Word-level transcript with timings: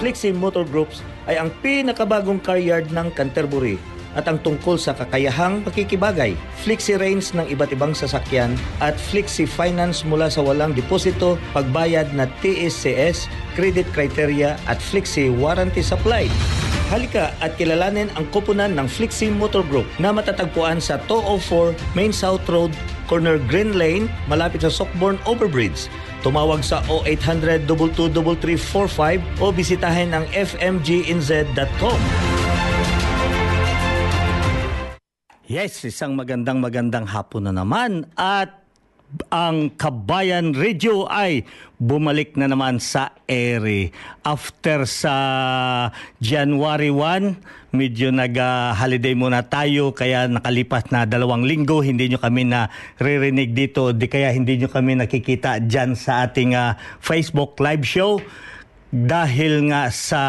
Flexi 0.00 0.32
Motor 0.32 0.64
Groups 0.64 1.04
ay 1.28 1.36
ang 1.36 1.52
pinakabagong 1.60 2.40
car 2.40 2.56
yard 2.56 2.88
ng 2.88 3.12
Canterbury 3.12 3.76
at 4.18 4.26
ang 4.26 4.42
tungkol 4.42 4.74
sa 4.74 4.90
kakayahang 4.90 5.62
pakikibagay, 5.62 6.34
flexi 6.66 6.98
range 6.98 7.30
ng 7.30 7.46
iba't 7.46 7.70
ibang 7.70 7.94
sasakyan 7.94 8.58
at 8.82 8.98
flexi 8.98 9.46
finance 9.46 10.02
mula 10.02 10.26
sa 10.26 10.42
walang 10.42 10.74
deposito, 10.74 11.38
pagbayad 11.54 12.10
na 12.10 12.26
TSCS, 12.42 13.30
credit 13.54 13.86
criteria 13.94 14.58
at 14.66 14.82
flexi 14.82 15.30
warranty 15.30 15.84
supply. 15.84 16.26
Halika 16.90 17.30
at 17.38 17.54
kilalanin 17.54 18.10
ang 18.18 18.26
koponan 18.34 18.74
ng 18.74 18.90
Flexi 18.90 19.30
Motor 19.30 19.62
Group 19.70 19.86
na 20.02 20.10
matatagpuan 20.10 20.82
sa 20.82 20.98
204 21.06 21.94
Main 21.94 22.10
South 22.10 22.42
Road, 22.50 22.74
corner 23.06 23.38
Green 23.46 23.78
Lane, 23.78 24.10
malapit 24.26 24.66
sa 24.66 24.74
Sockborn 24.74 25.14
Overbridge. 25.22 25.86
Tumawag 26.20 26.60
sa 26.60 26.84
0800 26.88 27.64
22345 27.64 29.40
o 29.40 29.48
bisitahin 29.48 30.12
ang 30.12 30.28
fmginz.com. 30.28 32.00
Yes, 35.50 35.82
isang 35.82 36.14
magandang 36.14 36.62
magandang 36.62 37.10
hapon 37.10 37.48
na 37.48 37.56
naman 37.56 38.06
at 38.14 38.60
ang 39.34 39.74
Kabayan 39.74 40.54
Radio 40.54 41.10
ay 41.10 41.42
bumalik 41.82 42.38
na 42.38 42.46
naman 42.46 42.78
sa 42.78 43.10
ere. 43.26 43.90
After 44.22 44.86
sa 44.86 45.16
January 46.22 46.94
1, 46.94 47.59
medyo 47.70 48.10
nag-holiday 48.10 49.14
muna 49.14 49.46
tayo 49.46 49.94
kaya 49.94 50.26
nakalipas 50.26 50.90
na 50.90 51.06
dalawang 51.06 51.46
linggo 51.46 51.82
hindi 51.82 52.10
nyo 52.10 52.18
kami 52.18 52.50
na 52.50 52.70
ririnig 52.98 53.54
dito 53.54 53.94
di 53.94 54.10
kaya 54.10 54.34
hindi 54.34 54.58
nyo 54.58 54.68
kami 54.70 54.98
nakikita 54.98 55.62
dyan 55.62 55.94
sa 55.94 56.26
ating 56.26 56.58
ah, 56.58 56.74
Facebook 56.98 57.58
live 57.62 57.86
show 57.86 58.18
dahil 58.90 59.70
nga 59.70 59.86
sa 59.94 60.22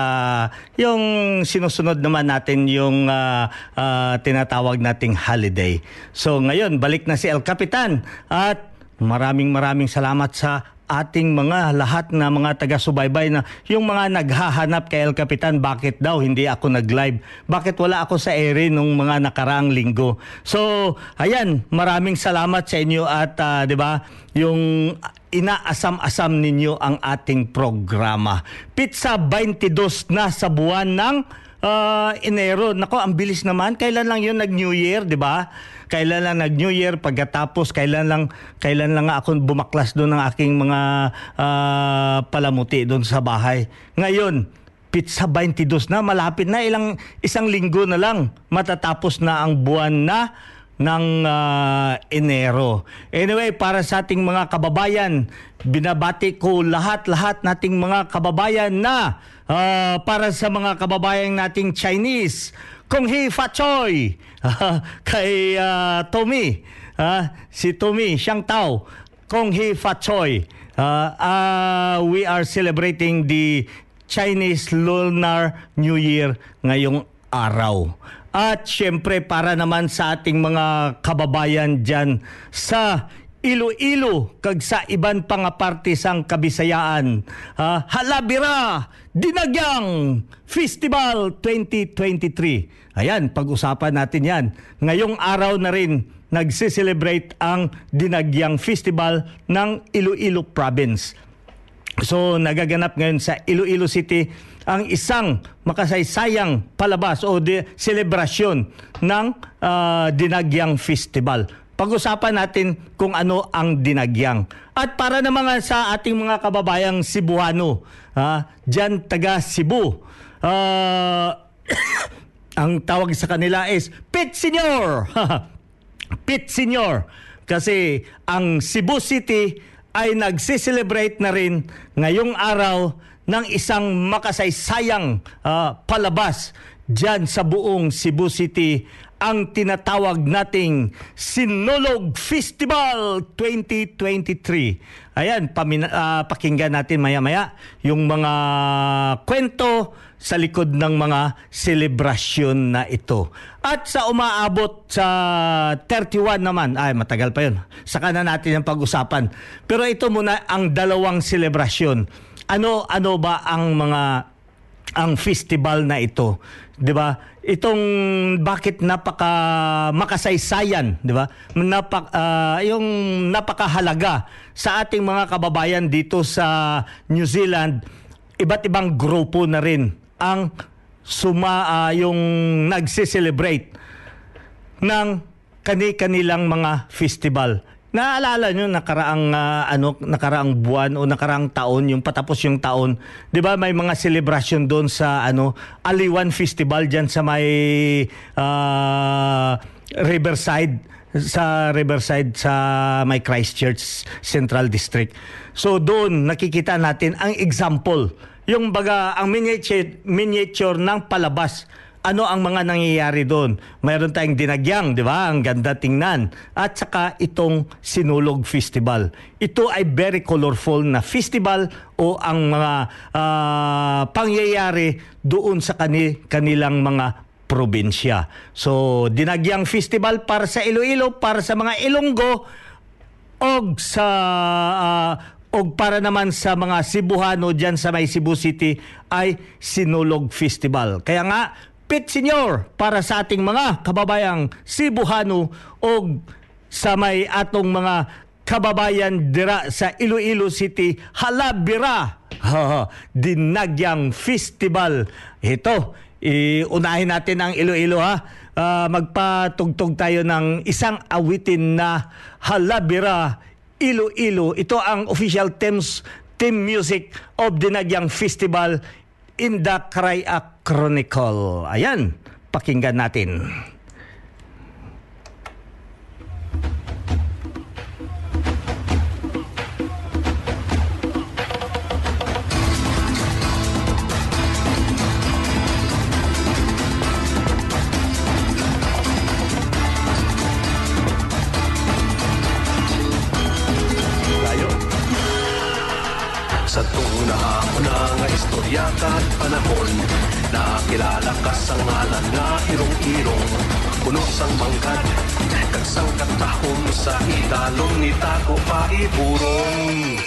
yung 0.77 1.01
sinusunod 1.41 1.97
naman 1.97 2.29
natin 2.29 2.69
yung 2.69 3.09
ah, 3.09 3.49
ah, 3.73 4.21
tinatawag 4.21 4.77
nating 4.77 5.17
holiday. 5.17 5.81
So 6.13 6.37
ngayon 6.37 6.77
balik 6.77 7.09
na 7.09 7.17
si 7.17 7.25
El 7.25 7.41
Capitan 7.41 8.05
at 8.29 8.69
maraming 9.01 9.49
maraming 9.49 9.89
salamat 9.89 10.29
sa 10.37 10.77
ating 10.91 11.31
mga 11.31 11.71
lahat 11.71 12.11
na 12.11 12.27
mga 12.27 12.59
taga-subaybay 12.59 13.31
na 13.31 13.47
yung 13.71 13.87
mga 13.87 14.11
naghahanap 14.11 14.91
kay 14.91 15.07
El 15.07 15.15
Capitan 15.15 15.63
bakit 15.63 16.03
daw 16.03 16.19
hindi 16.19 16.51
ako 16.51 16.75
nag-live? 16.75 17.23
Bakit 17.47 17.79
wala 17.79 18.03
ako 18.03 18.19
sa 18.19 18.35
ere 18.35 18.67
nung 18.67 18.91
mga 18.99 19.23
nakaraang 19.23 19.71
linggo? 19.71 20.19
So 20.43 20.93
ayan 21.15 21.63
maraming 21.71 22.19
salamat 22.19 22.67
sa 22.67 22.77
inyo 22.83 23.03
at 23.07 23.39
ah, 23.39 23.63
'di 23.63 23.75
ba 23.79 24.03
yung 24.35 24.93
inaasam-asam 25.31 26.43
ninyo 26.43 26.75
ang 26.75 26.99
ating 26.99 27.55
programa. 27.55 28.43
Pizza 28.75 29.15
22 29.15 30.11
na 30.11 30.27
sa 30.27 30.51
buwan 30.51 30.91
ng 30.91 31.17
ah, 31.61 32.13
Enero 32.21 32.73
nako 32.73 33.01
ang 33.01 33.13
bilis 33.17 33.45
naman 33.45 33.77
kailan 33.77 34.09
lang 34.09 34.21
yun 34.21 34.37
nag 34.37 34.51
New 34.51 34.73
Year 34.73 35.05
'di 35.05 35.17
ba 35.17 35.49
kailan 35.91 36.23
lang 36.23 36.39
nag 36.39 36.55
New 36.55 36.71
Year 36.71 36.95
pagkatapos 36.95 37.75
kailan 37.75 38.07
lang 38.07 38.31
kailan 38.63 38.95
lang 38.95 39.11
ako 39.11 39.43
bumaklas 39.43 39.91
doon 39.91 40.15
ng 40.15 40.21
aking 40.31 40.55
mga 40.55 40.79
ah, 41.35 42.23
palamuti 42.31 42.87
doon 42.87 43.03
sa 43.03 43.19
bahay. 43.19 43.67
Ngayon, 43.99 44.47
pizza 44.87 45.27
22 45.27 45.91
na 45.91 45.99
malapit 45.99 46.47
na 46.47 46.63
ilang 46.63 46.95
isang 47.19 47.51
linggo 47.51 47.83
na 47.83 47.99
lang 47.99 48.31
matatapos 48.47 49.19
na 49.19 49.43
ang 49.43 49.67
buwan 49.67 50.07
na 50.07 50.19
ng 50.79 51.05
ah, 51.27 51.99
Enero. 52.07 52.87
Anyway, 53.11 53.51
para 53.51 53.83
sa 53.83 54.01
ating 54.07 54.23
mga 54.23 54.47
kababayan, 54.47 55.27
binabati 55.61 56.39
ko 56.39 56.65
lahat-lahat 56.65 57.45
nating 57.45 57.77
mga 57.77 58.09
kababayan 58.09 58.73
na 58.79 59.21
ah, 59.51 59.99
para 60.07 60.31
sa 60.31 60.47
mga 60.47 60.79
kababayan 60.79 61.35
nating 61.35 61.75
Chinese, 61.75 62.55
Kung 62.87 63.07
Hee 63.07 63.27
Fa 63.27 63.51
Choi, 63.51 64.15
kay 65.09 65.59
ah, 65.59 66.07
Tommy, 66.07 66.63
ah, 66.95 67.35
si 67.51 67.75
Tommy 67.75 68.15
Xiang 68.15 68.47
Tao, 68.47 68.87
Kung 69.27 69.51
Hee 69.51 69.75
Fa 69.75 69.99
Choi. 69.99 70.47
Ah, 70.79 71.07
ah, 71.19 71.95
we 71.99 72.23
are 72.23 72.47
celebrating 72.47 73.27
the 73.27 73.67
Chinese 74.07 74.71
Lunar 74.71 75.67
New 75.75 75.99
Year 75.99 76.39
ngayong 76.63 77.03
araw. 77.27 77.91
At 78.31 78.63
syempre 78.63 79.19
para 79.19 79.59
naman 79.59 79.91
sa 79.91 80.15
ating 80.15 80.39
mga 80.39 80.99
kababayan 81.03 81.83
dyan 81.83 82.23
sa 82.47 83.11
Iloilo 83.43 84.37
kag 84.39 84.63
sa 84.63 84.85
iban 84.87 85.25
pang 85.27 85.43
parte 85.59 85.97
sang 85.97 86.23
Kabisayaan. 86.23 87.25
Ah, 87.57 87.83
Halabira 87.89 88.87
Dinagyang 89.11 90.23
Festival 90.47 91.35
2023. 91.43 92.95
Ayan, 92.95 93.27
pag-usapan 93.35 93.99
natin 93.99 94.23
'yan. 94.23 94.45
Ngayong 94.79 95.19
araw 95.19 95.59
na 95.59 95.67
rin 95.67 96.07
nagse-celebrate 96.31 97.35
ang 97.43 97.75
Dinagyang 97.91 98.55
Festival 98.55 99.27
ng 99.51 99.83
Iloilo 99.91 100.47
Province. 100.47 101.11
So 101.99 102.39
nagaganap 102.39 102.95
ngayon 102.95 103.19
sa 103.19 103.43
Iloilo 103.43 103.91
City 103.91 104.31
ang 104.63 104.87
isang 104.87 105.43
makasaysayang 105.67 106.71
palabas 106.79 107.27
o 107.27 107.35
de 107.43 107.67
selebrasyon 107.75 108.63
ng 109.03 109.25
ah, 109.59 110.07
Dinagyang 110.15 110.79
Festival. 110.79 111.51
Pag-usapan 111.81 112.37
natin 112.37 112.77
kung 112.93 113.17
ano 113.17 113.49
ang 113.49 113.81
dinagyang. 113.81 114.45
At 114.77 115.01
para 115.01 115.17
naman 115.17 115.49
sa 115.65 115.89
ating 115.97 116.13
mga 116.13 116.37
kababayang 116.37 117.01
Cebuano, 117.01 117.81
ah, 118.13 118.45
dyan 118.69 119.01
taga 119.09 119.41
Cebu, 119.41 119.97
ah, 120.45 121.41
ang 122.61 122.85
tawag 122.85 123.17
sa 123.17 123.25
kanila 123.25 123.65
is 123.65 123.89
Pit 124.13 124.37
Senior. 124.37 125.09
Pit 126.29 126.53
Senior. 126.53 127.09
Kasi 127.49 128.05
ang 128.29 128.61
Cebu 128.61 129.01
City 129.01 129.57
ay 129.97 130.13
nagsi-celebrate 130.13 131.17
na 131.17 131.33
rin 131.33 131.65
ngayong 131.97 132.37
araw 132.37 132.93
ng 133.25 133.49
isang 133.49 134.05
makasaysayang 134.05 135.17
ah, 135.41 135.81
palabas 135.89 136.53
dyan 136.85 137.25
sa 137.25 137.41
buong 137.41 137.89
Cebu 137.89 138.29
City 138.29 138.85
ang 139.21 139.53
tinatawag 139.53 140.25
nating 140.25 140.97
Sinulog 141.13 142.17
Festival 142.17 143.21
2023. 143.37 145.13
Ayan, 145.13 145.53
pamina, 145.53 145.87
ah, 145.93 146.21
pakinggan 146.25 146.73
natin 146.73 146.97
maya-maya 146.97 147.53
yung 147.85 148.09
mga 148.09 148.33
kwento 149.29 149.93
sa 150.17 150.41
likod 150.41 150.73
ng 150.73 150.93
mga 150.97 151.37
selebrasyon 151.53 152.57
na 152.73 152.81
ito. 152.89 153.29
At 153.61 153.85
sa 153.85 154.09
umaabot 154.09 154.89
sa 154.89 155.05
31 155.85 156.41
naman, 156.41 156.73
ay 156.73 156.97
matagal 156.97 157.29
pa 157.29 157.45
yun, 157.45 157.61
saka 157.85 158.09
na 158.09 158.25
natin 158.25 158.61
ang 158.61 158.65
pag-usapan. 158.65 159.29
Pero 159.69 159.85
ito 159.85 160.09
muna 160.09 160.49
ang 160.49 160.73
dalawang 160.73 161.21
selebrasyon. 161.21 162.09
Ano 162.49 162.89
ano 162.89 163.21
ba 163.21 163.45
ang 163.45 163.77
mga 163.77 164.30
ang 164.91 165.15
festival 165.15 165.87
na 165.87 165.99
ito, 166.03 166.39
'di 166.75 166.91
ba? 166.91 167.15
Itong 167.41 167.81
bakit 168.43 168.83
napaka 168.83 169.31
makasaysayan, 169.95 170.99
'di 170.99 171.13
ba? 171.15 171.25
Napak 171.55 172.11
ah, 172.11 172.59
yung 172.61 172.85
napakahalaga 173.31 174.27
sa 174.51 174.83
ating 174.83 175.01
mga 175.01 175.31
kababayan 175.31 175.87
dito 175.87 176.21
sa 176.27 176.81
New 177.07 177.23
Zealand, 177.23 177.81
iba't 178.35 178.67
ibang 178.67 178.99
grupo 178.99 179.47
na 179.47 179.63
rin 179.63 179.95
ang 180.19 180.51
suma 181.01 181.65
ah, 181.65 181.91
yung 181.95 182.17
nagse-celebrate 182.67 183.73
ng 184.81 185.07
kani-kanilang 185.61 186.49
mga 186.49 186.89
festival. 186.89 187.61
Naalala 187.91 188.55
nyo 188.55 188.71
nakaraang 188.71 189.35
ah, 189.35 189.67
ano 189.67 189.99
nakaraang 189.99 190.63
buwan 190.63 190.95
o 190.95 191.03
nakaraang 191.03 191.51
taon 191.51 191.91
yung 191.91 191.99
patapos 191.99 192.39
yung 192.47 192.63
taon, 192.63 192.95
'di 193.35 193.43
ba 193.43 193.59
may 193.59 193.75
mga 193.75 193.99
celebration 193.99 194.63
doon 194.63 194.87
sa 194.87 195.27
ano 195.27 195.51
Aliwan 195.83 196.31
Festival 196.31 196.87
diyan 196.87 197.11
sa 197.11 197.19
may 197.19 197.43
ah, 198.39 199.59
Riverside 200.07 200.79
sa 201.11 201.75
Riverside 201.75 202.31
sa 202.39 202.53
may 203.03 203.19
Christchurch 203.19 204.07
Central 204.23 204.71
District. 204.71 205.11
So 205.51 205.75
doon 205.75 206.31
nakikita 206.31 206.79
natin 206.79 207.19
ang 207.19 207.35
example, 207.35 208.07
yung 208.47 208.71
baga 208.71 209.19
ang 209.19 209.35
miniature 209.35 209.99
miniature 210.07 210.79
ng 210.79 211.11
palabas 211.11 211.67
ano 212.01 212.25
ang 212.25 212.41
mga 212.41 212.65
nangyayari 212.65 213.29
doon? 213.29 213.61
Mayroon 213.85 214.09
tayong 214.09 214.33
dinagyang, 214.33 214.97
di 214.97 215.05
ba? 215.05 215.29
Ang 215.29 215.45
ganda 215.45 215.77
tingnan. 215.77 216.33
At 216.57 216.73
saka 216.73 217.13
itong 217.21 217.69
Sinulog 217.77 218.49
Festival. 218.49 219.13
Ito 219.37 219.69
ay 219.69 219.85
very 219.85 220.25
colorful 220.25 220.81
na 220.81 221.05
festival 221.05 221.69
o 222.01 222.17
ang 222.17 222.49
mga 222.49 222.73
ah, 223.13 224.01
pangyayari 224.09 224.97
doon 225.21 225.61
sa 225.61 225.77
kani, 225.77 226.25
kanilang 226.25 226.81
mga 226.81 227.29
probinsya. 227.45 228.25
So, 228.55 229.05
dinagyang 229.13 229.69
festival 229.69 230.25
para 230.25 230.49
sa 230.49 230.65
Iloilo, 230.65 231.21
para 231.21 231.45
sa 231.45 231.53
mga 231.53 231.85
Ilonggo, 231.85 232.47
og 233.41 233.77
sa 233.77 234.07
ah, 234.73 235.13
og 235.51 235.75
para 235.75 235.99
naman 235.99 236.31
sa 236.31 236.55
mga 236.55 236.79
Cebuano 236.79 237.51
diyan 237.51 237.75
sa 237.75 237.91
may 237.91 238.07
Cebu 238.07 238.39
City 238.39 238.79
ay 239.11 239.35
Sinulog 239.59 240.31
Festival. 240.31 241.03
Kaya 241.03 241.27
nga 241.27 241.41
Pit 241.91 242.07
Senior 242.07 242.71
para 242.79 243.03
sa 243.03 243.19
ating 243.19 243.43
mga 243.43 243.83
kababayang 243.83 244.47
Cebuano 244.63 245.51
og 245.83 246.23
sa 246.71 246.95
may 246.95 247.27
atong 247.27 247.67
mga 247.67 248.07
kababayan 248.47 249.35
dira 249.35 249.67
sa 249.67 249.91
Iloilo 249.99 250.47
City 250.47 250.95
Halabira. 251.19 252.23
Ha, 252.47 252.87
Dinagyang 253.11 254.15
Festival. 254.15 255.03
Ito 255.43 255.91
iunahin 256.23 257.11
natin 257.11 257.43
ang 257.43 257.51
Iloilo 257.59 257.99
ha? 257.99 258.23
Ah, 258.55 258.87
magpatugtog 258.87 259.99
tayo 259.99 260.23
ng 260.23 260.63
isang 260.63 260.95
awitin 261.11 261.75
na 261.75 262.07
Halabira 262.39 263.43
Iloilo. 263.83 264.55
Ito 264.55 264.79
ang 264.79 265.11
official 265.11 265.59
themes 265.59 266.07
team 266.39 266.63
music 266.63 267.11
of 267.35 267.59
Dinagyang 267.59 268.07
Festival 268.07 268.79
in 269.35 269.59
the 269.59 269.75
Kraya 269.91 270.60
Chronicle. 270.71 271.67
Ayan, 271.67 272.15
pakinggan 272.47 272.95
natin. 272.95 273.43
Irong-irong 303.01 303.49
Puno 304.05 304.21
sang 304.29 304.53
manggad 304.57 305.05
Kag 305.49 305.73
sang 305.85 306.09
katahom 306.17 306.81
sa 306.93 307.17
idalom 307.25 307.93
ni 308.01 308.11
Tago 308.17 308.55
pa 308.65 308.89
iburong 308.93 310.17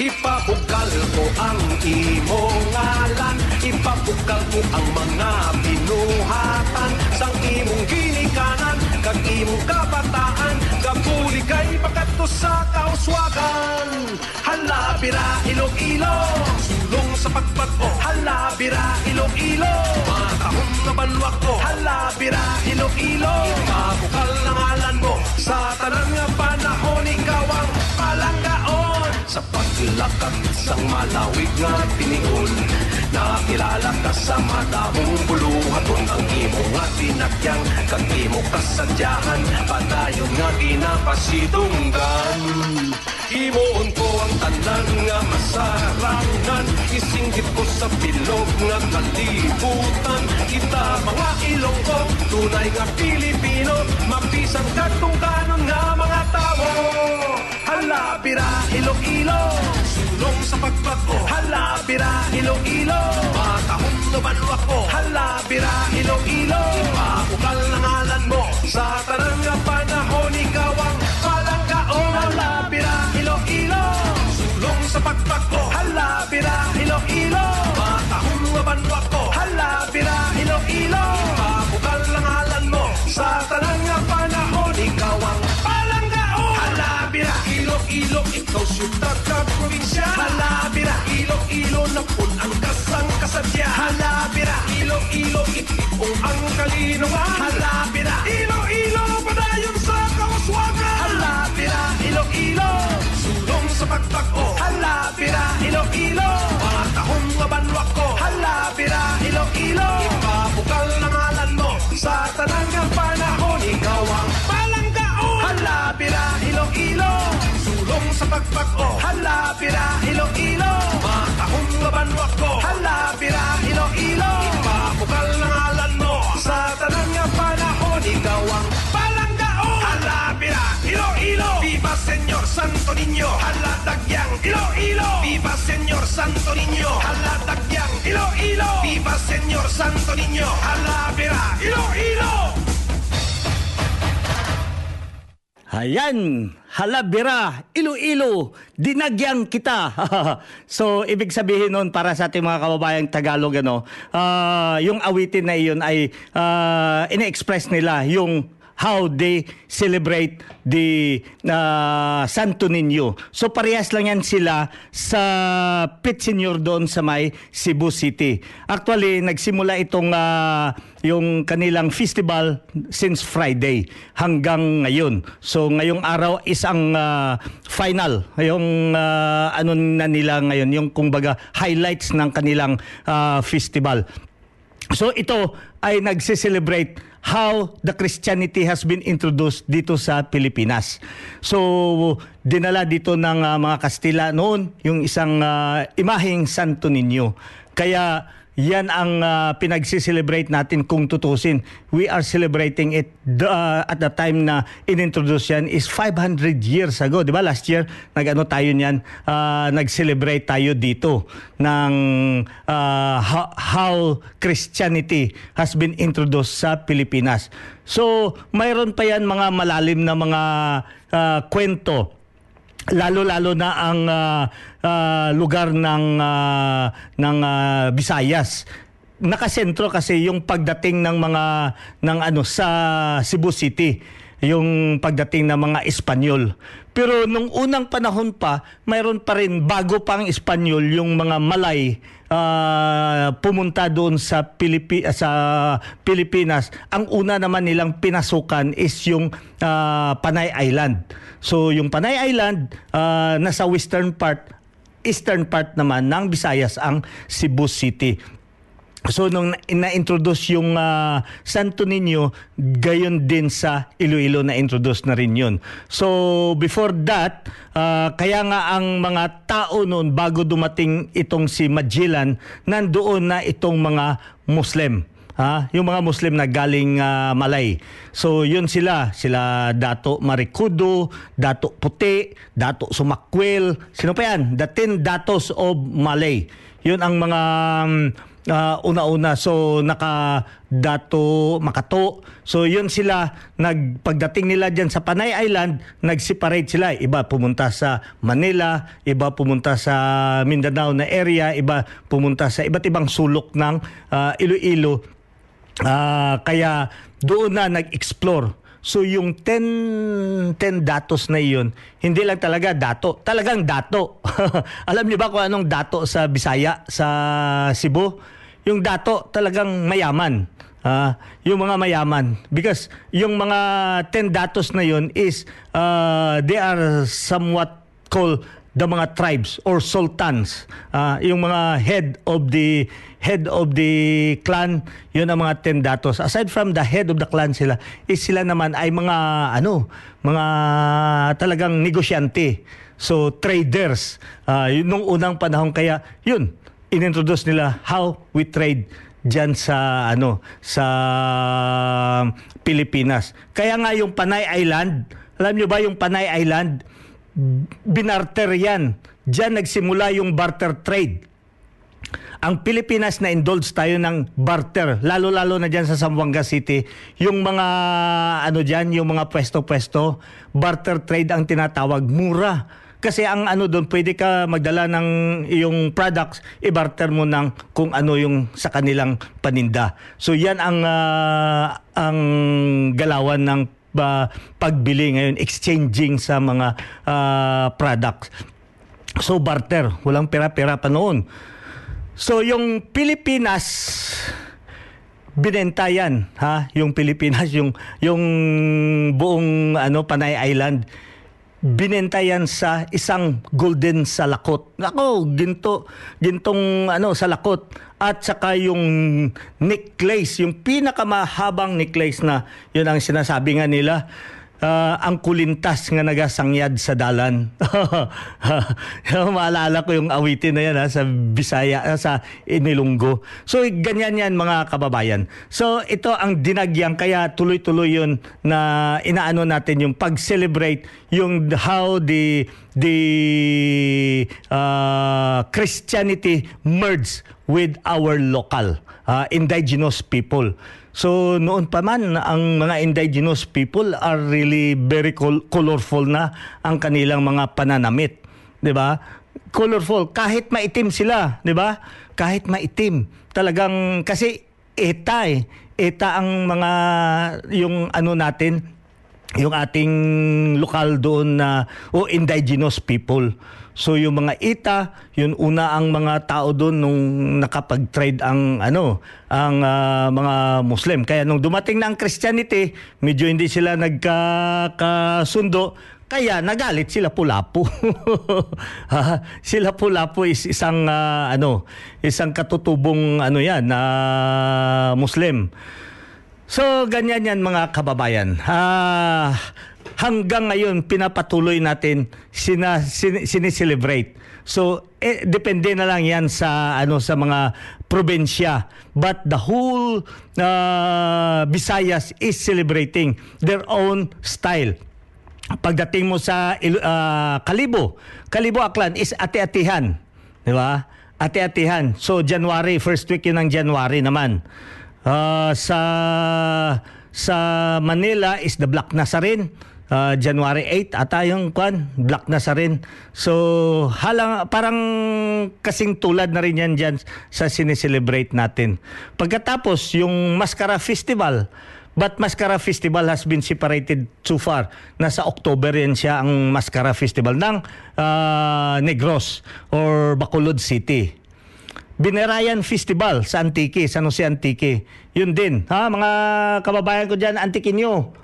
Ipabukal 0.00 0.90
ko 1.14 1.24
ang 1.38 1.60
imong 1.84 2.60
ngalan 2.72 3.36
Ipabukal 3.62 4.42
ko 4.50 4.60
ang 4.72 4.86
mga 4.96 5.32
binuhatan 5.62 6.92
Sang 7.16 7.36
imong 7.44 7.84
ginikanan 7.86 8.91
Kag 9.02 9.18
imong 9.26 9.66
kabataan 9.66 10.56
Gabuli 10.78 11.42
kay 11.42 11.74
pagkato 11.82 12.22
sa 12.22 12.62
kauswagan. 12.70 13.90
Halabira 14.46 15.42
Iloilo. 15.42 16.14
Sulong 16.62 17.10
sa 17.18 17.28
pagbago 17.34 17.90
Halabira 17.98 18.94
Iloilo. 19.10 19.74
Mga 20.06 20.30
kahon 20.38 20.70
na 20.86 20.92
banwak 20.94 21.36
ko 21.42 21.54
Halabira 21.58 22.46
Iloilo. 22.62 23.34
Ipabukal 23.50 24.32
ang 24.46 24.58
ngalan 24.58 24.96
mo. 25.02 25.14
Sa 25.34 25.74
tanan 25.82 26.06
nga 26.14 26.26
panahon 26.38 27.02
Ikaw 27.02 27.46
ang 27.50 27.70
palanggaon 27.98 28.81
Sa 29.32 29.40
paglakad 29.48 30.44
sang 30.52 30.84
malawig 30.92 31.48
nga 31.56 31.72
tinigon 31.96 32.52
Nakilala 33.16 33.88
ka 34.04 34.12
sa 34.12 34.36
madamong 34.36 35.24
buluhaton 35.24 36.04
Ang 36.04 36.28
imo 36.36 36.60
nga 36.76 36.84
tinakyang 37.00 37.64
Kag 37.88 38.04
imo 38.12 38.44
kasadyahan 38.52 39.40
Padayon 39.64 40.28
nga 40.36 40.48
ginapasidunggan. 40.60 42.40
Imoon 43.32 43.88
ko 43.96 44.04
ang 44.20 44.34
tanan 44.36 44.88
nga 45.00 45.18
masarangan 45.24 46.68
Isinggit 46.92 47.48
ko 47.56 47.64
sa 47.64 47.88
bilog 48.04 48.48
nga 48.68 48.84
kalibutan. 48.84 50.22
Kita 50.44 50.84
mga 51.08 51.28
Ilonggo, 51.56 52.00
tunay 52.28 52.68
nga 52.68 52.84
Pilipino 53.00 53.80
Mapisang 54.12 54.68
katong 54.76 55.16
kanon 55.16 55.64
nga 55.64 55.96
mga 55.96 56.20
tao 56.36 56.68
Halabira, 57.82 58.46
Iloilo. 58.78 59.42
Sulong 59.82 60.38
sa 60.46 60.54
pagbago 60.54 61.18
Halabira, 61.26 62.30
Iloilo. 62.30 63.02
Matahong 63.34 64.00
naman 64.14 64.38
ako 64.38 64.86
Halabira, 64.86 65.74
Iloilo 65.90 66.71
Ilo-ilo, 91.52 91.84
napun 91.92 92.32
ang 92.40 92.54
kasang 92.64 93.10
kasadya 93.20 93.68
Halabira, 93.68 94.56
Ilo-ilo, 94.72 95.44
itipong 95.52 96.16
ang 96.24 96.40
kalinungan 96.56 97.28
Halabira, 97.44 98.16
Ilo-ilo, 98.24 99.04
padayon 99.20 99.76
sa 99.84 100.00
kawaswagan 100.16 100.96
Halabira, 101.04 101.82
Ilo-ilo, 102.08 102.72
sulong 103.20 103.68
sa 103.68 103.84
pagbago 103.84 104.56
Halabira, 104.64 105.44
Ilo-ilo, 105.60 106.30
mga 106.56 106.84
tahong 106.96 107.28
nga 107.36 107.46
banwak 107.52 107.88
ko 107.92 108.06
Halabira, 108.16 109.02
Ilo-ilo, 109.20 109.88
ipabukal 110.08 110.88
na 111.04 111.08
ngalan 111.12 111.50
mo. 111.60 111.76
Sa 111.92 112.32
tanang 112.32 112.88
panahon, 112.96 113.60
ikaw 113.60 114.04
ang 114.08 114.32
palanggaon 114.48 115.42
Halabira, 117.92 117.92
Iloilo 117.92 117.92
Sulong 117.92 118.08
sa 118.16 118.24
pagbago 118.24 118.88
Halabira, 119.04 119.86
Iloilo. 120.08 120.72
Matahong 121.04 121.72
mabanwak 121.84 122.32
ko 122.40 122.56
Hala, 122.64 123.12
bira, 123.20 123.44
ilo-ilo. 123.68 124.32
Ipapukal 124.48 125.28
na 125.36 125.46
ngalan 125.52 125.92
mo. 126.00 126.16
Sa 126.40 126.72
tanang 126.80 127.12
nga 127.12 127.26
panahon 127.36 128.00
Ikaw 128.00 128.44
ang 128.48 128.68
palanggaon. 128.96 129.80
Hala, 129.84 130.18
bira, 130.40 130.64
ilo-ilo. 130.88 131.50
Viva 131.60 131.92
Senyor 132.00 132.44
Santo 132.48 132.96
Niño. 132.96 133.28
Hala, 133.28 133.72
tagyang 133.84 134.34
ilo-ilo. 134.40 135.10
Viva 135.20 135.52
Senyor 135.60 136.04
Santo 136.08 136.50
Niño. 136.56 136.92
Hala, 136.96 137.34
tagyang 137.44 137.94
ilo-ilo. 138.08 138.70
Viva 138.80 139.14
Senyor 139.20 139.68
Santo 139.68 140.16
Niño. 140.16 140.48
Hala, 140.48 141.12
bira, 141.12 141.44
ilo-ilo. 141.60 142.56
Ayan, 145.76 146.52
halabira, 146.72 147.68
ilo-ilo, 147.76 148.56
dinagyang 148.80 149.44
kita. 149.44 149.92
so, 150.64 151.04
ibig 151.04 151.28
sabihin 151.28 151.68
nun 151.68 151.92
para 151.92 152.16
sa 152.16 152.32
ating 152.32 152.40
mga 152.40 152.62
kababayang 152.64 153.08
Tagalog, 153.12 153.60
ano, 153.60 153.84
ah, 154.08 154.80
yung 154.80 154.96
awitin 155.04 155.44
na 155.44 155.56
iyon 155.56 155.80
ay 155.84 156.08
uh, 156.32 157.04
ine-express 157.12 157.68
nila 157.68 158.08
yung 158.08 158.48
how 158.76 159.06
they 159.06 159.46
celebrate 159.68 160.42
the 160.66 161.20
uh, 161.46 162.24
Santo 162.26 162.66
Niño. 162.68 163.18
So 163.30 163.50
parehas 163.50 163.90
lang 163.94 164.08
yan 164.10 164.20
sila 164.24 164.70
sa 164.90 165.22
Pit 166.00 166.22
Senior 166.22 166.58
doon 166.58 166.86
sa 166.86 167.02
may 167.02 167.34
Cebu 167.50 167.90
City. 167.90 168.42
Actually, 168.66 169.22
nagsimula 169.22 169.78
itong 169.82 170.10
uh, 170.14 170.74
yung 171.02 171.42
kanilang 171.42 171.90
festival 171.90 172.62
since 172.94 173.20
Friday 173.20 173.90
hanggang 174.14 174.86
ngayon. 174.86 175.26
So 175.42 175.66
ngayong 175.66 176.06
araw 176.06 176.38
is 176.46 176.62
ang 176.62 176.94
uh, 176.94 177.38
final, 177.66 178.22
yung 178.38 178.94
uh, 178.94 179.50
ano 179.54 179.74
na 179.74 180.06
nila 180.06 180.38
ngayon, 180.42 180.70
yung 180.70 180.88
kumbaga 180.94 181.34
highlights 181.58 182.14
ng 182.14 182.30
kanilang 182.30 182.78
uh, 183.06 183.42
festival. 183.42 184.06
So 184.94 185.10
ito 185.14 185.58
ay 185.82 185.98
nagse-celebrate 185.98 187.11
how 187.22 187.70
the 187.86 187.94
Christianity 187.94 188.66
has 188.66 188.82
been 188.82 189.00
introduced 189.06 189.62
dito 189.70 189.94
sa 189.94 190.26
Pilipinas. 190.26 190.98
So 191.38 192.18
dinala 192.42 192.82
dito 192.82 193.14
ng 193.14 193.38
uh, 193.46 193.56
mga 193.62 193.76
Kastila 193.78 194.26
noon 194.34 194.74
yung 194.82 195.06
isang 195.06 195.38
uh, 195.38 195.86
imaheng 195.94 196.50
Santo 196.50 196.90
Niño. 196.90 197.38
Kaya 197.72 198.26
yan 198.52 198.92
ang 198.92 199.24
uh, 199.24 199.56
pinagsi-celebrate 199.56 200.52
natin 200.52 200.84
kung 200.84 201.08
tutusin. 201.08 201.64
We 201.88 202.04
are 202.04 202.20
celebrating 202.20 202.92
it 202.92 203.08
uh, 203.40 203.88
at 203.88 203.96
the 203.96 204.12
time 204.12 204.44
na 204.44 204.68
inintroduce 204.84 205.56
yan 205.56 205.64
is 205.72 205.88
500 205.88 206.60
years 206.60 207.00
ago. 207.00 207.24
Di 207.24 207.32
ba? 207.32 207.40
Last 207.40 207.64
year, 207.72 207.88
nag-ano 208.12 208.44
tayo 208.44 208.68
niyan, 208.76 209.00
uh, 209.24 209.72
nag-celebrate 209.72 210.44
tayo 210.44 210.76
dito 210.76 211.24
ng 211.56 211.92
uh, 212.68 213.18
how, 213.24 213.46
how 213.56 213.94
Christianity 214.36 215.32
has 215.56 215.72
been 215.72 215.96
introduced 215.96 216.60
sa 216.60 216.84
Pilipinas. 216.84 217.48
So, 217.88 218.36
mayroon 218.52 218.92
pa 218.92 219.08
yan 219.08 219.24
mga 219.24 219.48
malalim 219.48 220.04
na 220.04 220.12
mga 220.12 220.42
uh, 221.08 221.40
kwento 221.48 222.21
lalo-lalo 222.90 223.54
na 223.54 223.70
ang 223.78 224.00
uh, 224.10 224.42
uh, 224.82 225.28
lugar 225.36 225.70
ng 225.70 226.04
uh, 226.18 226.84
ng 227.14 227.36
uh, 227.38 227.86
Visayas. 227.94 228.66
Nakasentro 229.22 229.86
kasi 229.86 230.26
yung 230.26 230.42
pagdating 230.42 230.98
ng 231.06 231.16
mga 231.22 231.44
ng 232.02 232.18
ano 232.18 232.42
sa 232.42 232.66
Cebu 233.22 233.54
City 233.54 234.21
yung 234.42 234.98
pagdating 234.98 235.46
ng 235.46 235.58
mga 235.70 235.80
Espanyol. 235.86 236.58
Pero 236.92 237.24
nung 237.30 237.48
unang 237.54 237.88
panahon 237.88 238.34
pa, 238.34 238.66
mayroon 238.84 239.22
pa 239.22 239.38
rin 239.38 239.64
bago 239.64 240.02
pang 240.02 240.26
Espanyol 240.26 240.82
yung 240.92 241.14
mga 241.14 241.38
Malay 241.38 242.02
uh, 242.26 243.32
pumunta 243.38 243.86
doon 243.86 244.18
sa 244.18 244.42
Pilipi 244.58 245.06
sa 245.14 245.30
Pilipinas. 246.02 246.74
Ang 246.90 247.06
una 247.14 247.38
naman 247.38 247.64
nilang 247.70 248.02
pinasukan 248.02 248.74
is 248.74 248.98
yung 249.06 249.30
uh, 249.62 250.12
Panay 250.18 250.50
Island. 250.52 251.06
So 251.38 251.70
yung 251.70 251.88
Panay 251.88 252.18
Island 252.34 252.74
uh, 252.90 253.38
nasa 253.38 253.62
western 253.64 254.10
part, 254.10 254.50
eastern 255.06 255.46
part 255.46 255.78
naman 255.78 256.10
ng 256.10 256.34
Visayas 256.34 256.82
ang 256.82 257.06
Cebu 257.30 257.70
City. 257.70 258.41
So 259.10 259.26
nung 259.26 259.50
na-introduce 259.66 260.54
yung 260.54 260.78
uh, 260.78 261.26
Santo 261.42 261.82
Niño, 261.82 262.30
gayon 262.54 263.26
din 263.26 263.50
sa 263.50 263.90
Iloilo 263.98 264.46
na 264.46 264.54
introduce 264.54 265.02
na 265.02 265.18
rin 265.18 265.34
yun. 265.34 265.58
So 265.90 266.54
before 266.54 266.94
that, 267.10 267.50
uh, 267.74 268.14
kaya 268.14 268.46
nga 268.46 268.78
ang 268.78 269.02
mga 269.02 269.50
tao 269.50 269.82
noon 269.82 270.14
bago 270.14 270.46
dumating 270.46 271.10
itong 271.18 271.50
si 271.50 271.66
Magellan, 271.66 272.38
nandoon 272.62 273.26
na 273.26 273.38
itong 273.42 273.82
mga 273.82 274.22
Muslim. 274.46 275.02
Ha? 275.34 275.72
Yung 275.74 275.88
mga 275.88 276.04
Muslim 276.04 276.38
na 276.38 276.46
galing 276.46 277.02
uh, 277.02 277.34
Malay. 277.34 277.82
So 278.14 278.46
yun 278.46 278.70
sila, 278.70 279.10
sila 279.16 279.72
Dato 279.74 280.22
Marikudo, 280.22 281.10
Dato 281.34 281.74
Puti, 281.74 282.30
Dato 282.54 282.86
Sumakwil, 282.94 283.74
sino 283.90 284.14
pa 284.14 284.30
yan? 284.30 284.54
The 284.54 284.68
ten 284.70 285.02
Datos 285.02 285.50
of 285.50 285.74
Malay. 285.90 286.46
Yun 286.86 287.02
ang 287.02 287.18
mga 287.18 287.40
um, 287.86 287.92
uh, 288.48 288.82
una-una. 288.82 289.38
So 289.38 289.84
naka 289.84 290.42
dato 290.72 291.58
makato. 291.62 292.24
So 292.42 292.64
yun 292.66 292.88
sila. 292.88 293.30
Nagpagdating 293.60 294.50
nila 294.50 294.72
diyan 294.72 294.90
sa 294.90 295.04
Panay 295.04 295.36
Island 295.36 295.84
nag-separate 296.02 296.66
sila. 296.66 296.96
Iba 296.96 297.28
pumunta 297.28 297.70
sa 297.70 298.02
Manila 298.24 298.88
iba 299.06 299.34
pumunta 299.34 299.76
sa 299.78 299.94
Mindanao 300.48 300.94
na 300.96 301.06
area 301.06 301.54
iba 301.54 301.84
pumunta 302.08 302.48
sa 302.48 302.64
iba't 302.66 302.84
ibang 302.88 303.06
sulok 303.06 303.54
ng 303.54 303.74
uh, 304.10 304.32
Iloilo. 304.40 305.04
Uh, 305.82 306.36
kaya 306.44 306.90
doon 307.22 307.54
na 307.54 307.70
nag-explore. 307.70 308.62
So 308.82 309.06
yung 309.06 309.38
10 309.38 310.58
10 310.58 310.82
datos 310.82 311.30
na 311.30 311.38
iyon, 311.38 311.70
hindi 312.02 312.26
lang 312.26 312.42
talaga 312.42 312.74
dato, 312.74 313.22
talagang 313.22 313.62
dato. 313.62 314.18
Alam 314.90 315.06
niyo 315.06 315.22
ba 315.22 315.30
kung 315.30 315.38
anong 315.38 315.70
dato 315.70 316.02
sa 316.02 316.26
Bisaya, 316.26 316.82
sa 316.90 317.06
Cebu? 317.78 318.18
Yung 318.62 318.78
dato 318.82 319.26
talagang 319.34 319.90
mayaman. 319.90 320.46
Uh, 320.82 321.14
yung 321.46 321.62
mga 321.62 321.78
mayaman. 321.78 322.34
Because 322.50 322.90
yung 323.14 323.38
mga 323.38 323.58
10 324.10 324.34
datos 324.34 324.74
na 324.74 324.82
yon 324.82 325.10
is 325.14 325.46
uh, 325.74 326.42
they 326.42 326.58
are 326.58 327.06
somewhat 327.06 327.86
called 328.10 328.42
the 328.72 328.86
mga 328.88 329.14
tribes 329.14 329.60
or 329.68 329.78
sultans. 329.78 330.66
Uh, 330.90 331.20
yung 331.20 331.44
mga 331.44 331.60
head 331.78 332.06
of 332.24 332.50
the 332.50 332.88
head 333.22 333.46
of 333.46 333.76
the 333.76 334.34
clan 334.42 334.82
yun 335.14 335.30
ang 335.30 335.38
mga 335.38 335.62
tendatos 335.62 336.18
aside 336.18 336.50
from 336.50 336.74
the 336.74 336.82
head 336.82 337.06
of 337.06 337.22
the 337.22 337.28
clan 337.30 337.54
sila 337.54 337.78
is 338.10 338.18
sila 338.18 338.42
naman 338.42 338.74
ay 338.74 338.90
mga 338.90 339.16
ano 339.62 339.86
mga 340.24 340.44
talagang 341.38 341.82
negosyante. 341.84 342.64
So 342.98 343.34
traders. 343.34 344.22
Uh, 344.46 344.70
yun 344.70 344.86
nung 344.88 345.04
unang 345.04 345.36
panahon 345.36 345.74
kaya 345.74 346.00
yun 346.22 346.54
inintroduce 346.92 347.48
nila 347.48 347.80
how 347.88 348.20
we 348.36 348.44
trade 348.44 348.86
diyan 349.24 349.56
sa 349.56 350.10
ano 350.12 350.44
sa 350.60 350.84
Pilipinas 352.60 353.32
kaya 353.56 353.80
nga 353.80 353.96
yung 353.96 354.12
Panay 354.12 354.44
Island 354.60 355.08
alam 355.40 355.52
niyo 355.56 355.66
ba 355.66 355.80
yung 355.80 355.96
Panay 355.96 356.28
Island 356.28 356.84
binarter 357.84 358.52
yan. 358.52 358.96
Diyan 359.24 359.62
nagsimula 359.62 360.12
yung 360.12 360.34
barter 360.36 360.82
trade. 360.82 361.24
Ang 362.42 362.66
Pilipinas 362.66 363.22
na 363.22 363.30
indulge 363.30 363.70
tayo 363.70 364.02
ng 364.02 364.34
barter, 364.34 364.98
lalo-lalo 364.98 365.62
na 365.62 365.70
diyan 365.70 365.86
sa 365.86 365.94
Zamboanga 365.94 366.42
City, 366.42 366.82
yung 367.22 367.46
mga 367.46 367.66
ano 368.50 368.66
diyan, 368.66 368.98
yung 368.98 369.14
mga 369.14 369.30
pwesto-pwesto, 369.30 370.18
barter 370.50 371.06
trade 371.06 371.30
ang 371.30 371.46
tinatawag, 371.46 372.02
mura. 372.10 372.66
Kasi 373.02 373.26
ang 373.26 373.50
ano 373.50 373.66
doon, 373.66 373.90
pwede 373.90 374.14
ka 374.14 374.46
magdala 374.46 374.86
ng 374.86 375.08
iyong 375.50 375.90
products, 375.90 376.38
i-barter 376.62 377.10
mo 377.10 377.26
ng 377.26 377.50
kung 377.74 377.90
ano 377.90 378.14
yung 378.14 378.46
sa 378.54 378.70
kanilang 378.70 379.18
paninda. 379.42 379.98
So 380.22 380.38
yan 380.38 380.62
ang 380.62 380.86
uh, 380.86 381.82
ang 381.98 382.18
galawan 382.94 383.42
ng 383.42 383.60
uh, 383.98 384.30
pagbili 384.62 385.18
ngayon, 385.18 385.34
exchanging 385.42 386.22
sa 386.22 386.38
mga 386.38 386.78
uh, 387.02 387.74
products. 387.74 388.30
So 389.18 389.42
barter, 389.42 389.90
walang 390.06 390.30
pera-pera 390.30 390.78
pa 390.78 390.86
noon. 390.86 391.26
So 392.14 392.38
yung 392.38 392.86
Pilipinas 392.94 393.66
binenta 395.34 395.90
yan, 395.90 396.30
ha? 396.38 396.70
Yung 396.78 396.94
Pilipinas, 396.94 397.50
yung 397.50 397.74
yung 397.98 398.22
buong 399.18 399.74
ano 399.74 400.06
Panay 400.06 400.38
Island 400.38 400.86
binenta 401.62 402.18
yan 402.18 402.50
sa 402.50 402.90
isang 402.90 403.38
golden 403.54 404.02
salakot. 404.02 404.74
Ako, 404.82 405.30
ginto, 405.38 405.86
gintong 406.18 406.90
ano, 406.90 407.14
salakot. 407.14 407.70
At 408.02 408.26
saka 408.26 408.58
yung 408.58 408.82
necklace, 409.62 410.42
yung 410.42 410.58
pinakamahabang 410.66 411.78
necklace 411.78 412.18
na 412.26 412.50
yun 412.74 412.90
ang 412.90 412.98
sinasabi 412.98 413.62
nga 413.62 413.70
nila. 413.70 414.10
Ah, 414.62 414.96
ang 415.02 415.18
kulintas 415.18 415.90
nga 415.90 416.06
nagasangyad 416.06 416.78
sa 416.78 416.94
dalan. 416.94 417.50
Maalala 419.36 419.82
ko 419.82 419.90
yung 419.92 420.08
awitin 420.08 420.56
na 420.56 420.62
yan 420.62 420.76
ha, 420.78 420.86
sa 420.86 421.02
Bisaya, 421.04 421.82
ah, 421.82 421.98
sa 421.98 422.22
Inilunggo. 422.46 423.26
So 423.44 423.60
ganyan 423.66 424.16
yan 424.16 424.38
mga 424.38 424.70
kababayan. 424.70 425.26
So 425.50 425.82
ito 425.84 426.14
ang 426.14 426.40
dinagyang 426.40 426.94
kaya 426.94 427.34
tuloy-tuloy 427.34 427.98
yun 427.98 428.22
na 428.46 428.98
inaano 429.02 429.42
natin 429.42 429.82
yung 429.82 429.94
pag-celebrate 429.98 430.86
yung 431.12 431.52
how 431.52 432.00
the 432.00 432.48
the 432.72 432.96
uh, 434.48 435.44
Christianity 435.52 436.48
merged 436.64 437.20
with 437.44 437.76
our 437.84 438.16
local 438.16 438.80
uh, 439.06 439.26
indigenous 439.28 440.00
people. 440.00 440.54
So 440.92 441.40
noon 441.40 441.72
pa 441.72 441.80
man 441.80 442.20
ang 442.20 442.60
mga 442.60 442.84
indigenous 442.84 443.48
people 443.48 443.96
are 443.96 444.20
really 444.20 444.76
very 444.76 445.16
col- 445.16 445.44
colorful 445.48 446.04
na 446.04 446.36
ang 446.60 446.76
kanilang 446.76 447.24
mga 447.24 447.56
pananamit, 447.56 448.20
'di 448.60 448.72
ba? 448.76 449.00
Colorful 449.52 450.12
kahit 450.12 450.52
maitim 450.52 450.92
sila, 450.92 451.40
'di 451.40 451.56
ba? 451.56 451.80
Kahit 452.12 452.44
maitim. 452.44 453.08
Talagang 453.32 454.04
kasi 454.04 454.44
eta 454.76 455.24
eh. 455.32 455.48
Eta 455.80 456.20
ang 456.20 456.44
mga 456.44 456.70
yung 457.56 457.88
ano 457.88 458.12
natin 458.12 458.60
yung 459.40 459.56
ating 459.56 459.92
lokal 460.60 461.00
doon 461.00 461.40
na 461.40 461.64
o 461.96 462.04
indigenous 462.04 462.76
people. 462.76 463.32
So 463.72 463.96
yung 463.96 464.20
mga 464.20 464.36
ita, 464.40 464.92
yun 465.16 465.32
una 465.40 465.72
ang 465.72 465.88
mga 465.88 466.28
tao 466.28 466.52
doon 466.52 466.76
nung 466.76 467.00
nakapag-trade 467.40 468.20
ang 468.20 468.60
ano, 468.60 469.00
ang 469.32 469.64
ah, 469.64 470.12
mga 470.12 470.60
Muslim. 470.60 471.08
Kaya 471.08 471.24
nung 471.24 471.40
dumating 471.40 471.80
na 471.80 471.88
ang 471.88 471.96
Christianity, 471.96 472.76
medyo 473.00 473.24
hindi 473.24 473.48
sila 473.48 473.72
nagkakasundo, 473.80 475.72
kaya 476.12 476.44
nagalit 476.44 476.92
sila 476.92 477.08
Pulapo. 477.08 477.64
Ha? 478.92 479.24
sila 479.40 479.72
Pulapo 479.72 480.28
is 480.28 480.44
isang 480.44 480.84
ah, 480.84 481.32
ano, 481.32 481.64
isang 482.04 482.36
katutubong 482.36 483.24
ano 483.24 483.40
'yan 483.40 483.64
na 483.64 483.80
Muslim. 484.92 485.48
So, 486.52 486.84
ganyan 486.84 487.24
yan 487.24 487.40
mga 487.40 487.72
kababayan. 487.72 488.36
Ah, 488.44 489.32
hanggang 489.98 490.50
ngayon, 490.50 490.84
pinapatuloy 490.86 491.62
natin, 491.62 492.10
sina, 492.34 492.82
sin, 492.82 493.24
sineselebrate. 493.24 494.18
So, 494.42 494.90
eh, 494.98 495.22
depende 495.22 495.70
na 495.78 495.86
lang 495.86 496.02
yan 496.02 496.26
sa, 496.26 496.78
ano, 496.78 496.98
sa 496.98 497.14
mga 497.14 497.54
probinsya. 497.86 498.66
But 498.96 499.22
the 499.22 499.38
whole 499.38 500.02
ah, 500.38 501.46
Visayas 501.46 502.10
is 502.18 502.40
celebrating 502.40 503.20
their 503.38 503.62
own 503.70 504.10
style. 504.24 504.74
Pagdating 505.62 506.10
mo 506.10 506.18
sa 506.18 506.58
Il- 506.58 506.82
ah, 506.82 507.38
Kalibo, 507.46 508.00
Kalibo 508.32 508.64
Aklan 508.66 508.98
is 508.98 509.14
ati-atihan. 509.14 509.94
Di 510.42 510.50
ba? 510.50 510.90
Ati-atihan. 511.22 511.94
So, 511.94 512.26
January, 512.26 512.82
first 512.82 513.06
week 513.06 513.30
yun 513.30 513.38
ng 513.38 513.48
January 513.52 514.02
naman. 514.02 514.42
Ah, 515.06 515.54
sa 515.54 515.78
sa 517.12 517.36
Manila 517.84 518.40
is 518.40 518.56
the 518.56 518.66
Black 518.66 518.90
Nazarene. 518.96 519.52
Ah, 519.92 520.16
January 520.16 520.64
8 520.88 520.96
ata 520.96 521.20
yung 521.28 521.52
kwan, 521.52 521.92
Black 522.00 522.24
Nazarene. 522.24 522.80
So 523.12 523.92
halang 523.92 524.48
parang 524.48 524.78
kasing 525.60 526.00
tulad 526.00 526.32
na 526.32 526.40
rin 526.40 526.56
yan 526.56 526.80
dyan 526.80 526.96
sa 527.28 527.52
sineselebrate 527.52 528.32
natin. 528.32 528.80
Pagkatapos 529.20 529.92
yung 530.00 530.40
Mascara 530.40 530.80
Festival, 530.80 531.52
But 531.92 532.16
Mascara 532.16 532.56
Festival 532.56 533.04
has 533.12 533.28
been 533.28 533.44
separated 533.44 534.08
so 534.24 534.40
far. 534.40 534.72
Nasa 534.96 535.28
October 535.28 535.76
yan 535.76 535.92
siya 535.92 536.24
ang 536.24 536.48
Mascara 536.48 536.96
Festival 536.96 537.36
ng 537.36 537.60
ah, 538.00 538.80
Negros 538.80 539.44
or 539.68 540.16
Bacolod 540.16 540.56
City. 540.56 541.21
Binerayan 542.00 542.64
Festival 542.64 543.28
sa 543.28 543.44
Antique, 543.44 543.84
San 543.84 544.08
Jose 544.08 544.24
Antique. 544.24 544.88
Yun 545.12 545.36
din. 545.36 545.54
Ha, 545.68 545.92
mga 545.92 546.10
kababayan 546.64 547.06
ko 547.08 547.20
dyan, 547.20 547.36
Antique 547.36 547.72
nyo. 547.76 548.16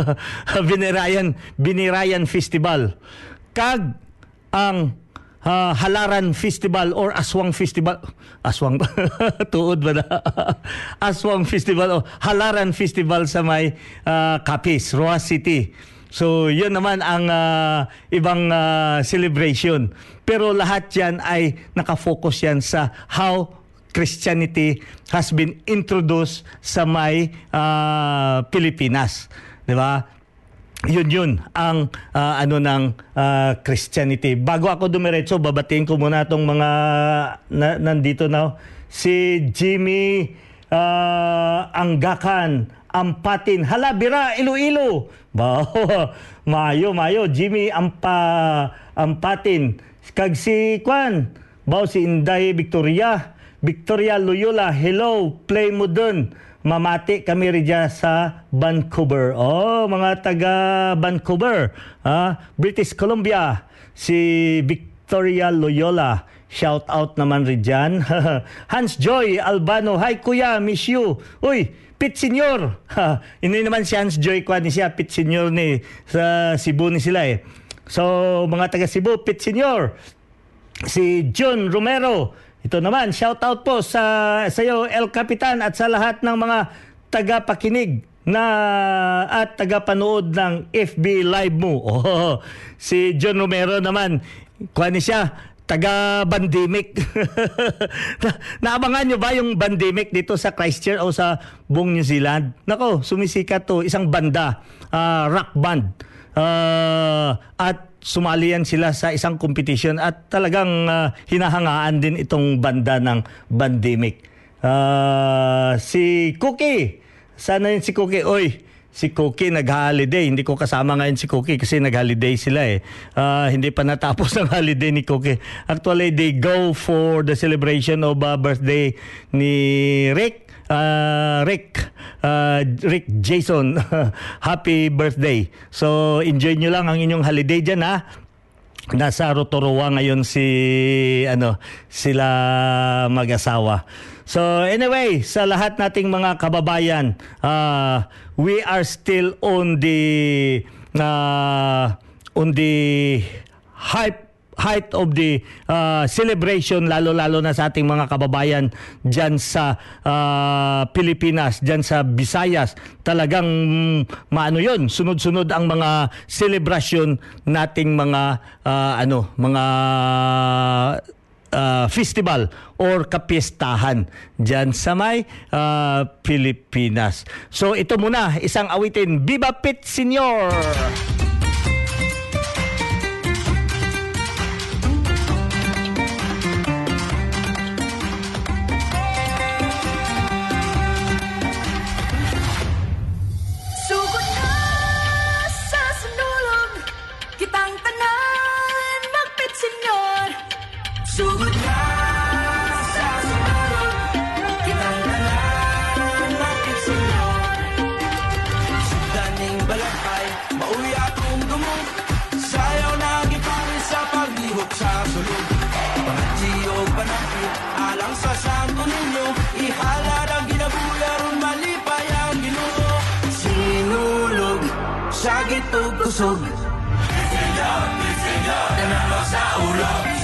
Binerayan, 0.70 1.34
Binerayan 1.58 2.30
Festival. 2.30 2.94
Kag 3.50 3.98
ang 4.54 4.94
ah, 5.42 5.74
Halaran 5.74 6.32
Festival 6.32 6.94
or 6.94 7.10
Aswang 7.12 7.50
Festival. 7.50 7.98
Aswang? 8.46 8.78
Tuod 9.52 9.82
ba 9.82 9.92
na? 9.98 10.06
Aswang 11.02 11.42
Festival 11.44 11.88
o 11.90 11.98
Halaran 12.22 12.70
Festival 12.70 13.26
sa 13.26 13.42
may 13.42 13.74
ah, 14.06 14.38
Capiz, 14.46 14.94
Roa 14.94 15.18
City. 15.18 15.74
So, 16.16 16.48
yun 16.48 16.72
naman 16.72 17.04
ang 17.04 17.28
ah, 17.28 17.92
ibang 18.08 18.48
ah, 18.48 19.04
celebration. 19.04 19.92
Pero 20.24 20.56
lahat 20.56 20.88
yan 20.96 21.20
ay 21.20 21.60
nakafocus 21.76 22.40
yan 22.40 22.64
sa 22.64 22.88
how 23.12 23.52
Christianity 23.92 24.80
has 25.12 25.28
been 25.36 25.60
introduced 25.68 26.48
sa 26.64 26.88
may 26.88 27.36
ah, 27.52 28.48
Pilipinas. 28.48 29.28
'Di 29.68 29.76
ba? 29.76 30.08
Yun 30.88 31.08
yun 31.12 31.30
ang 31.52 31.92
ah, 32.16 32.40
ano 32.40 32.64
ng 32.64 32.82
ah, 33.12 33.60
Christianity. 33.60 34.40
Bago 34.40 34.72
ako 34.72 34.88
dumiretso, 34.88 35.36
babatiin 35.36 35.84
ko 35.84 36.00
muna 36.00 36.24
tong 36.24 36.48
mga 36.48 36.70
na, 37.52 37.76
nandito 37.76 38.24
na 38.24 38.56
si 38.88 39.44
Jimmy 39.52 40.32
ah, 40.72 41.68
Anggakan 41.76 42.72
Ampatin 42.96 43.68
Halabira 43.68 44.32
Iloilo. 44.40 45.12
Ba, 45.36 45.68
mayo 46.48 46.96
mayo 46.96 47.28
Jimmy 47.28 47.68
Ampa 47.68 48.72
Ampatin 48.96 49.76
kag 50.16 50.32
si 50.32 50.80
Kwan. 50.80 51.28
Bao 51.68 51.84
si 51.84 52.00
Inday 52.00 52.56
Victoria. 52.56 53.36
Victoria 53.60 54.16
Loyola, 54.16 54.72
hello, 54.72 55.42
play 55.44 55.68
mo 55.68 55.84
dun. 55.90 56.32
Mamati 56.66 57.22
kami 57.22 57.52
rin 57.52 57.66
sa 57.90 58.42
Vancouver. 58.50 59.34
Oh, 59.38 59.86
mga 59.86 60.10
taga 60.22 60.54
Vancouver. 60.98 61.70
Ah, 62.02 62.42
British 62.58 62.90
Columbia. 62.90 63.66
Si 63.94 64.62
Victoria 64.66 65.50
Loyola. 65.50 66.26
Shout 66.46 66.86
out 66.90 67.18
naman 67.18 67.46
rin 67.46 67.62
dyan. 67.62 67.92
Hans 68.72 68.98
Joy 68.98 69.38
Albano. 69.38 69.98
Hi 69.98 70.18
kuya, 70.18 70.58
miss 70.62 70.86
you. 70.86 71.18
Uy, 71.42 71.70
Pit 71.96 72.14
Senior. 72.16 72.76
Ha, 72.92 73.24
naman 73.40 73.88
si 73.88 73.96
Hans 73.96 74.20
Joy 74.20 74.44
kwa 74.44 74.60
ni 74.60 74.68
siya. 74.68 74.92
Pit 74.92 75.08
Senior 75.08 75.48
ni 75.48 75.80
sa 76.04 76.54
Cebu 76.60 76.92
ni 76.92 77.00
sila 77.00 77.24
eh. 77.24 77.40
So, 77.86 78.02
mga 78.50 78.72
taga 78.74 78.90
Cebu, 78.90 79.22
Pit 79.24 79.40
Senior 79.40 79.96
si 80.84 81.32
John 81.32 81.72
Romero. 81.72 82.36
Ito 82.66 82.82
naman, 82.82 83.14
shout 83.14 83.40
out 83.46 83.64
po 83.64 83.80
sa 83.80 84.44
sa 84.50 84.60
iyo 84.60 84.84
El 84.84 85.08
Capitan 85.08 85.62
at 85.64 85.78
sa 85.78 85.88
lahat 85.88 86.20
ng 86.20 86.36
mga 86.36 86.58
tagapakinig 87.08 88.04
na 88.26 88.42
at 89.30 89.54
tagapanood 89.54 90.34
ng 90.34 90.68
FB 90.74 91.24
Live 91.24 91.56
mo. 91.56 91.80
Oh, 91.86 92.42
si 92.76 93.14
John 93.16 93.38
Romero 93.38 93.78
naman, 93.78 94.20
kuha 94.74 94.90
ni 94.90 94.98
siya, 95.00 95.32
taga 95.66 96.22
Bandemic. 96.24 96.94
na, 98.24 98.30
naabangan 98.62 99.04
nyo 99.10 99.18
ba 99.18 99.34
yung 99.34 99.58
Bandemic 99.58 100.14
dito 100.14 100.38
sa 100.38 100.54
Christchurch 100.54 101.02
o 101.02 101.10
sa 101.10 101.42
buong 101.66 101.92
New 101.92 102.06
Zealand? 102.06 102.54
Nako, 102.64 103.02
sumisikat 103.02 103.66
to, 103.66 103.82
isang 103.82 104.08
banda, 104.08 104.62
ah, 104.94 105.26
rock 105.26 105.52
band. 105.58 105.90
Ah, 106.38 107.42
at 107.58 107.90
sumali 107.98 108.54
yan 108.54 108.62
sila 108.62 108.94
sa 108.94 109.10
isang 109.10 109.34
competition 109.34 109.98
at 109.98 110.30
talagang 110.30 110.86
ah, 110.86 111.10
hinahangaan 111.26 111.98
din 111.98 112.14
itong 112.16 112.62
banda 112.62 113.02
ng 113.02 113.26
Bandemic. 113.50 114.22
Ah, 114.62 115.74
si 115.82 116.34
Cookie, 116.38 117.02
sana 117.34 117.74
yun 117.74 117.82
si 117.82 117.90
Cookie, 117.90 118.22
oy, 118.22 118.65
si 118.96 119.12
Cookie 119.12 119.52
nag-holiday. 119.52 120.32
Hindi 120.32 120.40
ko 120.40 120.56
kasama 120.56 120.96
ngayon 120.96 121.20
si 121.20 121.28
Cookie 121.28 121.60
kasi 121.60 121.76
nag-holiday 121.84 122.40
sila 122.40 122.64
eh. 122.64 122.80
Ah, 123.12 123.52
hindi 123.52 123.68
pa 123.68 123.84
natapos 123.84 124.32
ang 124.40 124.48
holiday 124.48 124.88
ni 124.88 125.04
Cookie. 125.04 125.36
Actually, 125.68 126.16
they 126.16 126.32
go 126.32 126.72
for 126.72 127.20
the 127.20 127.36
celebration 127.36 128.00
of 128.00 128.16
ah, 128.24 128.40
birthday 128.40 128.96
ni 129.36 129.52
Rick. 130.16 130.48
Ah, 130.66 131.44
Rick, 131.46 131.78
ah, 132.24 132.64
Rick 132.64 133.06
Jason, 133.20 133.78
happy 134.48 134.90
birthday. 134.90 135.46
So, 135.70 136.18
enjoy 136.24 136.58
nyo 136.58 136.72
lang 136.72 136.88
ang 136.88 136.98
inyong 136.98 137.22
holiday 137.22 137.60
dyan 137.60 137.84
ha. 137.84 138.25
Nasa 138.94 139.34
Rotorua 139.34 139.90
ngayon 139.90 140.22
si 140.22 140.46
ano 141.26 141.58
sila 141.90 142.26
mag-asawa. 143.10 143.82
So 144.26 144.42
anyway, 144.62 145.22
sa 145.26 145.46
lahat 145.46 145.78
nating 145.78 146.10
mga 146.10 146.38
kababayan, 146.38 147.18
uh, 147.42 148.06
we 148.38 148.62
are 148.62 148.82
still 148.86 149.34
on 149.42 149.78
the 149.78 150.62
uh, 150.98 151.94
on 152.34 152.54
the 152.54 152.74
hype 153.74 154.25
height 154.56 154.88
of 154.96 155.12
the 155.12 155.40
uh, 155.68 156.08
celebration 156.08 156.88
lalo-lalo 156.88 157.44
na 157.44 157.52
sa 157.52 157.68
ating 157.68 157.84
mga 157.84 158.08
kababayan 158.08 158.72
diyan 159.04 159.36
sa 159.36 159.76
uh, 160.02 160.88
Pilipinas, 160.90 161.60
diyan 161.60 161.84
sa 161.84 162.02
Visayas. 162.02 162.74
Talagang 163.04 163.46
maano 164.32 164.58
'yon, 164.58 164.88
sunod-sunod 164.88 165.48
ang 165.52 165.68
mga 165.68 166.10
celebration 166.26 167.20
nating 167.44 167.94
mga 167.94 168.22
uh, 168.64 168.94
ano, 168.96 169.30
mga 169.36 169.64
uh, 171.52 171.86
festival 171.88 172.48
or 172.76 173.08
kapiestahan 173.08 174.04
diyan 174.36 174.72
sa 174.76 174.92
may 174.92 175.24
uh, 175.52 176.04
Pilipinas. 176.20 177.24
So 177.48 177.72
ito 177.72 177.96
muna, 177.96 178.36
isang 178.40 178.68
awitin, 178.68 179.24
Viva 179.24 179.52
Pit 179.56 179.84
Senior! 179.84 180.52
Jesús. 226.16 226.38
Señor, 226.38 227.88
mi 227.98 228.10
Señor, 228.24 228.78
en 228.78 228.90
los. 229.10 230.15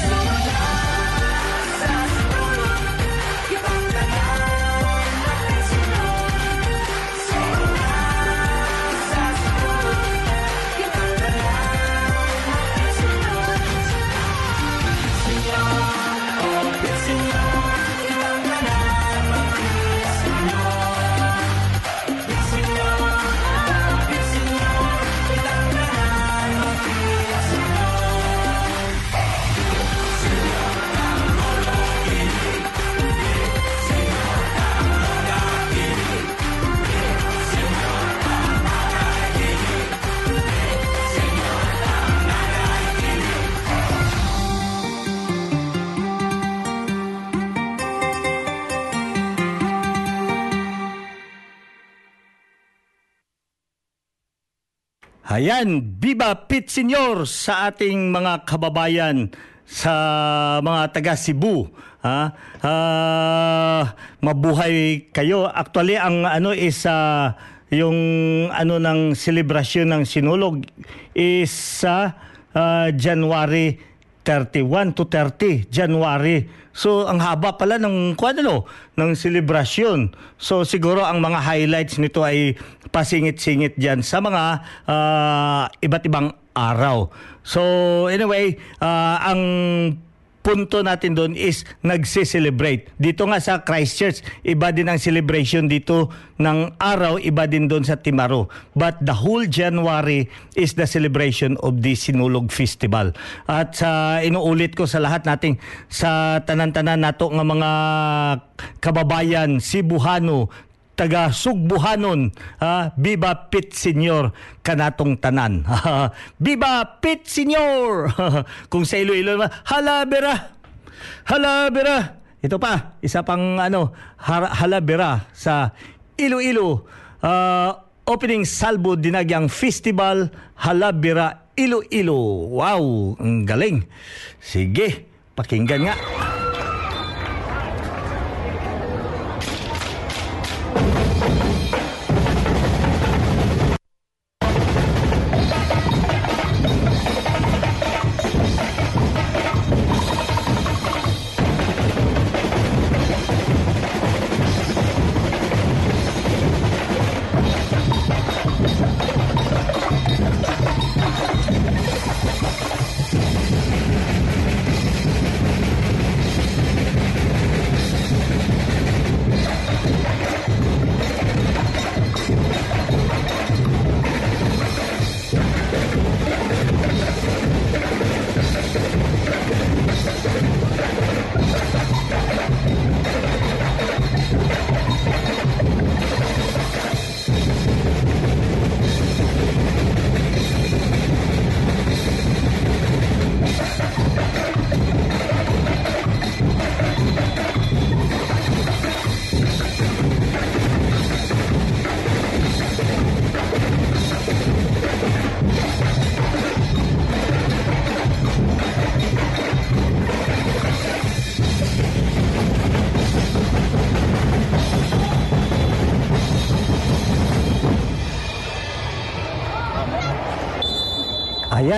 Ayan, 55.42 55.98
Viva 55.98 56.38
Pit 56.46 56.70
Senior 56.70 57.26
sa 57.26 57.66
ating 57.66 58.14
mga 58.14 58.46
kababayan 58.46 59.26
sa 59.66 59.90
mga 60.62 60.94
taga 60.94 61.18
Cebu. 61.18 61.66
Ha? 61.98 62.30
Ah, 62.62 63.90
mabuhay 64.22 65.10
kayo. 65.10 65.50
Actually, 65.50 65.98
ang 65.98 66.22
ano 66.22 66.54
is 66.54 66.86
ah, 66.86 67.34
yung 67.74 67.98
ano 68.54 68.78
ng 68.78 69.18
selebrasyon 69.18 69.90
ng 69.90 70.02
Sinulog 70.06 70.62
is 71.10 71.50
sa 71.50 72.14
ah, 72.54 72.94
January 72.94 73.82
31 74.22 74.94
to 74.94 75.10
30 75.10 75.66
January. 75.66 76.46
So 76.72 77.04
ang 77.04 77.20
haba 77.20 77.58
pala 77.58 77.76
ng 77.76 78.14
kung 78.14 78.38
ano 78.38 78.64
ng 78.94 79.10
selebrasyon. 79.12 80.14
So 80.38 80.62
siguro 80.62 81.02
ang 81.02 81.18
mga 81.18 81.42
highlights 81.42 81.98
nito 81.98 82.22
ay 82.22 82.54
pasingit-singit 82.92 83.80
diyan 83.80 84.04
sa 84.04 84.20
mga 84.20 84.42
ah, 84.86 85.64
iba't 85.80 86.04
ibang 86.06 86.36
araw. 86.52 87.08
So 87.42 87.60
anyway, 88.06 88.60
ah, 88.78 89.32
ang 89.32 89.40
punto 90.42 90.82
natin 90.82 91.14
doon 91.14 91.32
is 91.38 91.62
nagse-celebrate. 91.86 92.90
Dito 92.98 93.22
nga 93.30 93.38
sa 93.38 93.62
Christchurch, 93.62 94.26
iba 94.42 94.74
din 94.74 94.90
ang 94.90 94.98
celebration 94.98 95.70
dito 95.70 96.10
ng 96.42 96.74
araw, 96.82 97.22
iba 97.22 97.46
din 97.46 97.70
doon 97.70 97.86
sa 97.86 97.94
Timaro. 97.94 98.50
But 98.74 98.98
the 99.06 99.14
whole 99.14 99.46
January 99.46 100.26
is 100.58 100.74
the 100.74 100.90
celebration 100.90 101.54
of 101.62 101.80
the 101.80 101.94
Sinulog 101.94 102.50
Festival. 102.50 103.14
At 103.46 103.78
sa 103.78 104.18
inuulit 104.18 104.74
ko 104.74 104.84
sa 104.90 104.98
lahat 104.98 105.24
nating 105.24 105.62
sa 105.86 106.42
tanan-tanan 106.42 107.06
nato 107.06 107.30
nga 107.30 107.46
mga 107.46 107.70
kababayan, 108.82 109.62
Cebuano, 109.62 110.50
taga 110.94 111.32
Sugbuhanon, 111.32 112.30
ha? 112.60 112.92
Viva 112.96 113.48
Pit 113.48 113.72
Senior 113.72 114.30
kanatong 114.60 115.18
tanan. 115.18 115.64
Viva 116.44 116.84
Pit 117.00 117.24
Senior! 117.26 118.12
Kung 118.72 118.84
sa 118.84 119.00
Iloilo 119.00 119.36
naman, 119.36 119.50
halabera! 119.66 120.34
Halabera! 121.26 122.22
Ito 122.42 122.58
pa, 122.58 122.98
isa 122.98 123.22
pang 123.22 123.54
ano, 123.62 123.94
halabera 124.18 125.30
sa 125.30 125.70
Iloilo. 126.18 126.86
Ah, 127.22 127.86
opening 128.02 128.42
Salvo 128.42 128.98
Dinagyang 128.98 129.46
Festival, 129.46 130.26
Halabera, 130.58 131.54
Iloilo. 131.54 132.50
Wow, 132.50 133.14
ang 133.22 133.46
galing. 133.46 133.86
Sige, 134.42 135.06
pakinggan 135.38 135.86
nga. 135.86 135.94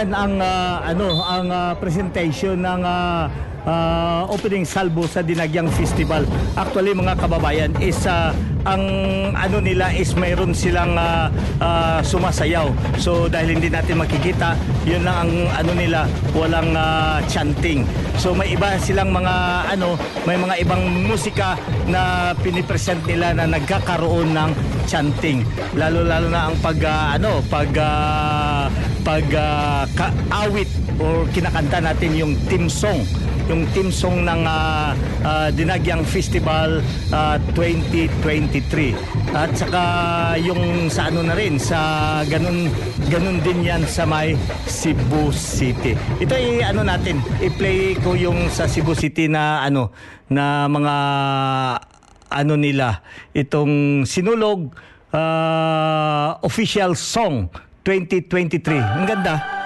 Ayan 0.04 0.20
ang 0.20 0.36
ah, 0.36 0.84
ano 0.84 1.24
ang 1.24 1.48
ah, 1.48 1.72
presentation 1.80 2.60
ng 2.60 2.84
ah, 2.84 3.24
ah, 3.64 4.28
opening 4.28 4.68
salvo 4.68 5.08
sa 5.08 5.24
Dinagyang 5.24 5.72
Festival. 5.72 6.28
Actually 6.60 6.92
mga 6.92 7.16
kababayan 7.16 7.72
is 7.80 8.04
ah, 8.04 8.36
ang 8.68 8.84
ano 9.32 9.64
nila 9.64 9.96
is 9.96 10.12
mayroon 10.12 10.52
silang 10.52 10.92
ah, 11.00 11.32
ah, 11.56 12.04
sumasayaw. 12.04 12.68
So 13.00 13.32
dahil 13.32 13.56
hindi 13.56 13.72
natin 13.72 13.96
makikita, 13.96 14.60
yun 14.84 15.08
lang 15.08 15.24
ang 15.24 15.32
ano 15.56 15.72
nila, 15.72 16.04
walang 16.36 16.76
ah, 16.76 17.24
chanting. 17.24 17.88
So 18.20 18.36
may 18.36 18.52
iba 18.52 18.76
silang 18.76 19.08
mga 19.08 19.34
ano, 19.72 19.96
may 20.28 20.36
mga 20.36 20.68
ibang 20.68 20.84
musika 21.08 21.56
na 21.88 22.36
pinipresent 22.44 23.00
nila 23.08 23.32
na 23.32 23.48
nagkakaroon 23.48 24.36
ng 24.36 24.50
chanting. 24.86 25.42
Lalo-lalo 25.74 26.28
na 26.28 26.50
ang 26.50 26.56
pag 26.60 26.78
ah, 26.84 27.16
ano, 27.16 27.40
pag 27.48 27.70
ah, 27.76 28.68
pag 29.04 29.26
ah, 29.36 29.84
ka- 29.92 30.16
awit 30.32 30.68
or 30.96 31.26
kinakanta 31.34 31.80
natin 31.82 32.16
yung 32.16 32.32
team 32.48 32.70
song. 32.70 33.04
Yung 33.44 33.68
team 33.76 33.92
song 33.92 34.24
ng 34.24 34.42
ah, 34.48 34.96
ah, 35.20 35.48
Dinagyang 35.52 36.00
Festival 36.08 36.80
ah, 37.12 37.36
2023 37.52 38.96
at 39.34 39.50
saka 39.52 39.82
yung 40.40 40.88
sa 40.88 41.10
ano 41.10 41.26
na 41.26 41.34
rin 41.36 41.58
sa 41.58 42.22
ganun 42.30 42.70
ganun 43.10 43.42
din 43.42 43.66
yan 43.66 43.82
sa 43.84 44.08
may 44.08 44.32
Cebu 44.64 45.28
City. 45.34 45.92
Ito 46.22 46.32
ay 46.32 46.64
ano 46.64 46.86
natin 46.86 47.20
i-play 47.42 47.98
ko 48.00 48.16
yung 48.16 48.48
sa 48.48 48.64
Cebu 48.64 48.96
City 48.96 49.28
na 49.28 49.60
ano 49.66 49.92
na 50.32 50.64
mga 50.70 50.94
ano 52.30 52.54
nila 52.54 53.00
itong 53.32 54.04
sinulog 54.06 54.72
ah, 55.10 56.38
official 56.44 56.92
song 56.96 57.48
2023 57.84 58.80
ang 58.80 59.04
ganda 59.04 59.63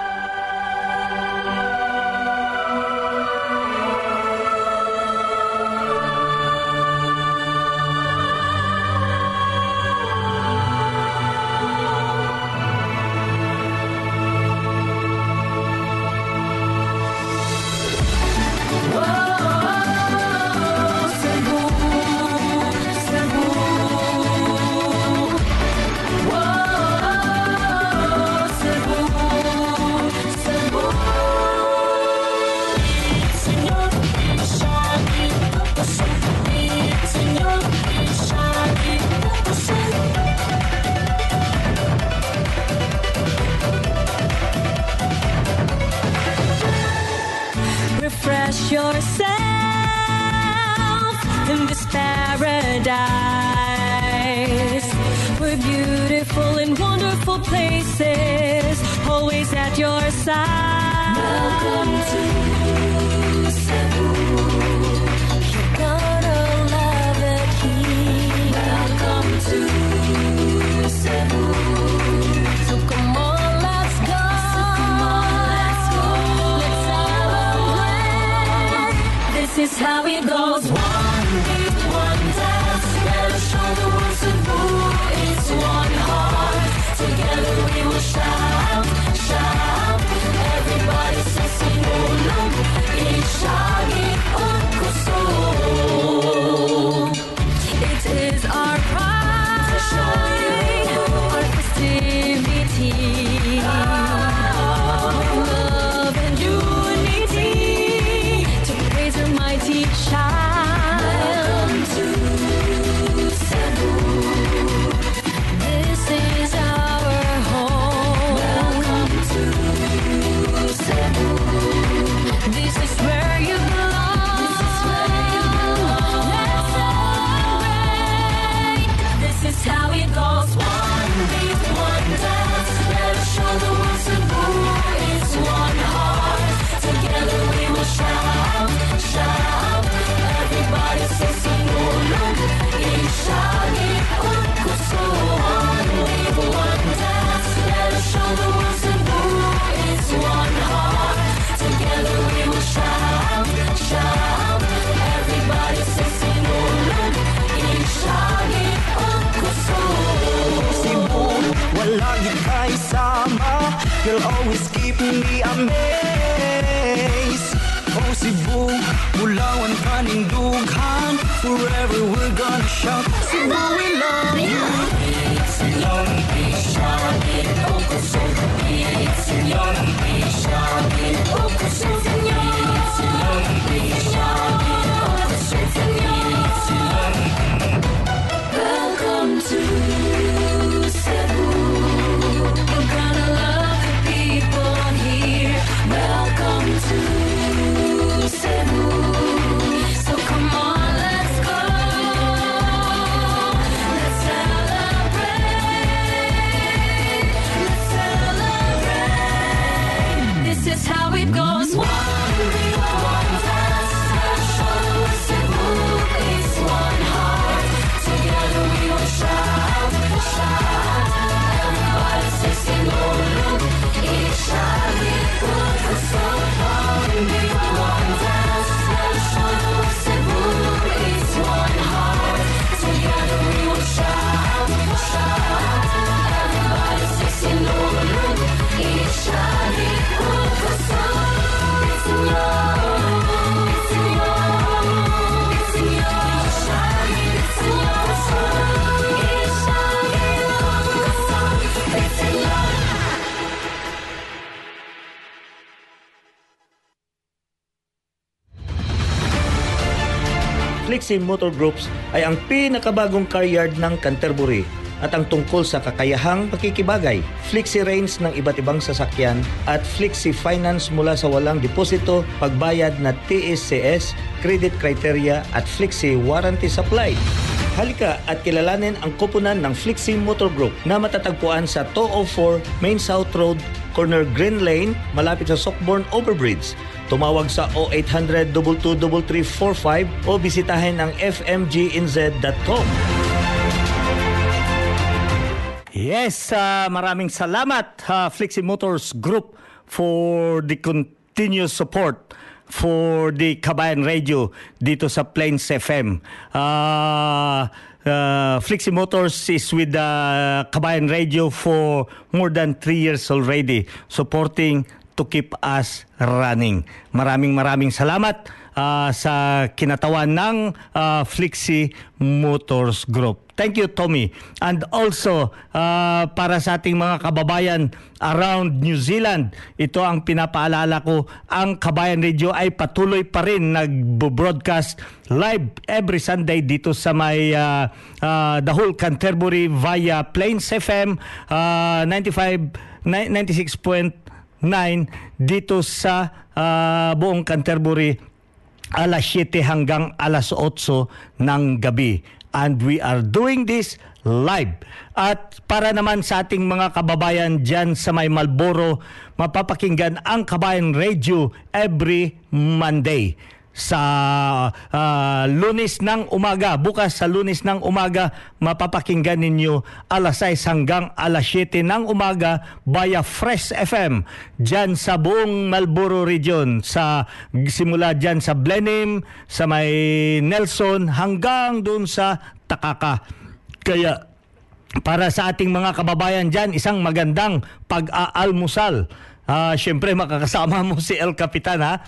paradise. 51.90 52.98
We're 55.40 55.56
beautiful 55.58 56.58
and 56.58 56.78
wonderful 56.78 57.38
places, 57.40 58.82
always 59.08 59.52
at 59.54 59.78
your 59.78 60.02
side. 60.10 61.16
Welcome 61.18 61.92
to 62.12 63.50
Cebu. 63.52 64.08
You're 65.52 65.72
gonna 65.78 66.40
love 66.76 67.22
it 67.36 67.48
here. 67.62 68.52
Welcome 68.52 69.30
to 69.48 69.58
Cebu. 71.00 71.42
So 72.68 72.74
come 72.90 73.16
on, 73.16 73.52
let's 73.68 73.98
go. 74.10 74.22
let's 75.62 75.86
go. 75.96 76.06
Let's. 77.80 79.34
This 79.34 79.58
is 79.72 79.78
how 79.78 80.06
it 80.06 80.26
goes. 80.28 80.97
Flixie 260.88 261.20
Motor 261.20 261.52
Groups 261.52 261.84
ay 262.16 262.24
ang 262.24 262.40
pinakabagong 262.48 263.28
car 263.28 263.44
yard 263.44 263.76
ng 263.76 264.00
Canterbury 264.00 264.64
at 265.04 265.12
ang 265.12 265.28
tungkol 265.28 265.62
sa 265.62 265.84
kakayahang 265.84 266.48
pakikibagay, 266.48 267.20
Flixie 267.46 267.84
Range 267.84 268.10
ng 268.24 268.32
iba't 268.34 268.56
ibang 268.58 268.80
sasakyan 268.80 269.38
at 269.68 269.84
Flixie 269.84 270.34
Finance 270.34 270.88
mula 270.90 271.14
sa 271.14 271.30
walang 271.30 271.62
deposito, 271.62 272.26
pagbayad 272.42 272.98
na 272.98 273.14
TSCS, 273.30 274.16
credit 274.42 274.74
criteria 274.80 275.44
at 275.54 275.68
Flixie 275.68 276.18
Warranty 276.18 276.66
Supply. 276.66 277.14
Halika 277.78 278.18
at 278.26 278.42
kilalanin 278.42 278.98
ang 279.06 279.14
koponan 279.22 279.62
ng 279.62 279.70
Flixie 279.70 280.18
Motor 280.18 280.50
Group 280.50 280.74
na 280.82 280.98
matatagpuan 280.98 281.62
sa 281.62 281.86
204 281.94 282.58
Main 282.82 282.98
South 282.98 283.30
Road, 283.38 283.62
corner 283.94 284.26
Green 284.34 284.66
Lane, 284.66 284.98
malapit 285.14 285.46
sa 285.46 285.54
Sockborn 285.54 286.02
Overbridge. 286.10 286.74
Tumawag 287.08 287.48
sa 287.48 287.72
0800 287.72 288.52
22345 288.52 290.28
o 290.28 290.36
bisitahin 290.36 291.00
ang 291.00 291.12
fmginz.com. 291.16 292.86
Yes, 295.98 296.54
ah, 296.54 296.86
maraming 296.86 297.26
salamat 297.26 298.06
uh, 298.06 298.28
Flixie 298.30 298.62
Motors 298.62 299.10
Group 299.16 299.58
for 299.82 300.62
the 300.62 300.78
continuous 300.78 301.74
support 301.74 302.36
for 302.68 303.32
the 303.32 303.56
Kabayan 303.58 304.04
Radio 304.04 304.52
dito 304.78 305.08
sa 305.08 305.24
Plains 305.24 305.64
FM. 305.72 306.20
Uh, 306.52 307.66
uh, 308.04 308.56
Flixie 308.60 308.92
Motors 308.92 309.34
is 309.48 309.66
with 309.72 309.96
the 309.96 310.10
Kabayan 310.70 311.08
Radio 311.08 311.48
for 311.48 312.06
more 312.30 312.52
than 312.52 312.76
three 312.76 313.00
years 313.00 313.26
already, 313.32 313.88
supporting 314.06 314.84
to 315.18 315.26
keep 315.26 315.50
us 315.58 316.06
running. 316.22 316.86
Maraming 317.10 317.58
maraming 317.58 317.90
salamat 317.90 318.46
uh, 318.78 319.10
sa 319.10 319.66
kinatawan 319.74 320.30
ng 320.30 320.56
uh, 320.94 321.26
Flixie 321.26 321.90
Motors 322.22 323.02
Group. 323.10 323.42
Thank 323.58 323.74
you, 323.74 323.90
Tommy. 323.90 324.30
And 324.62 324.86
also, 324.94 325.50
uh, 325.74 326.30
para 326.30 326.62
sa 326.62 326.78
ating 326.78 326.94
mga 326.94 327.26
kababayan 327.26 327.90
around 328.22 328.78
New 328.78 328.94
Zealand, 328.94 329.50
ito 329.74 329.98
ang 329.98 330.22
pinapaalala 330.22 331.02
ko, 331.02 331.26
ang 331.50 331.74
Kabayan 331.74 332.22
Radio 332.22 332.54
ay 332.54 332.70
patuloy 332.70 333.26
pa 333.26 333.42
rin 333.42 333.74
nag-broadcast 333.74 335.02
live 335.34 335.74
every 335.90 336.22
Sunday 336.22 336.62
dito 336.62 336.94
sa 336.94 337.10
may 337.10 337.50
uh, 337.50 337.90
uh, 338.22 338.62
the 338.62 338.70
whole 338.70 338.94
Canterbury 338.94 339.66
via 339.66 340.22
Plains 340.22 340.70
FM 340.70 341.18
uh, 341.50 342.06
95 342.06 342.78
96.9 344.62 345.40
dito 345.40 345.82
sa 345.84 346.48
uh, 346.54 347.12
buong 347.14 347.46
Canterbury 347.46 348.18
alas 348.96 349.24
7 349.36 349.60
hanggang 349.60 350.16
alas 350.16 350.50
8 350.50 351.42
ng 351.42 351.62
gabi. 351.78 352.24
And 352.56 352.80
we 352.80 352.96
are 352.98 353.20
doing 353.20 353.68
this 353.68 354.00
live. 354.24 354.80
At 355.12 355.60
para 355.68 355.92
naman 355.92 356.24
sa 356.24 356.42
ating 356.42 356.64
mga 356.64 356.96
kababayan 356.96 357.60
dyan 357.60 357.92
sa 357.92 358.10
may 358.16 358.32
Malboro, 358.32 359.04
mapapakinggan 359.36 360.24
ang 360.24 360.48
Kabayan 360.48 360.96
Radio 360.96 361.52
every 361.76 362.40
Monday 362.48 363.36
sa 363.78 364.00
ah, 364.90 365.46
lunes 365.46 366.02
ng 366.02 366.34
umaga. 366.34 366.74
Bukas 366.74 367.22
sa 367.22 367.30
lunes 367.30 367.62
ng 367.62 367.78
umaga, 367.86 368.34
mapapakinggan 368.58 369.38
ninyo 369.38 369.86
alas 370.10 370.42
6 370.42 370.66
hanggang 370.66 371.14
alas 371.14 371.46
7 371.46 371.86
ng 371.86 372.10
umaga 372.10 372.66
via 372.82 373.22
Fresh 373.22 373.70
FM 373.70 374.26
dyan 374.58 374.98
sa 374.98 375.14
buong 375.14 375.70
Malboro 375.70 376.26
region. 376.26 376.82
Sa, 376.82 377.30
simula 377.70 378.18
dyan 378.18 378.42
sa 378.42 378.58
Blenheim, 378.58 379.22
sa 379.46 379.70
may 379.70 379.88
Nelson, 380.42 381.06
hanggang 381.14 381.86
dun 381.86 382.10
sa 382.10 382.42
Takaka. 382.66 383.22
Kaya 383.86 384.26
para 385.06 385.30
sa 385.30 385.54
ating 385.54 385.70
mga 385.70 385.94
kababayan 385.94 386.50
dyan, 386.50 386.74
isang 386.74 386.98
magandang 386.98 387.62
pag-aalmusal. 387.86 389.06
Ah, 389.48 389.72
Siyempre, 389.78 390.12
makakasama 390.18 390.82
mo 390.82 390.98
si 390.98 391.14
El 391.16 391.38
Capitan 391.38 391.80
ha 391.80 392.02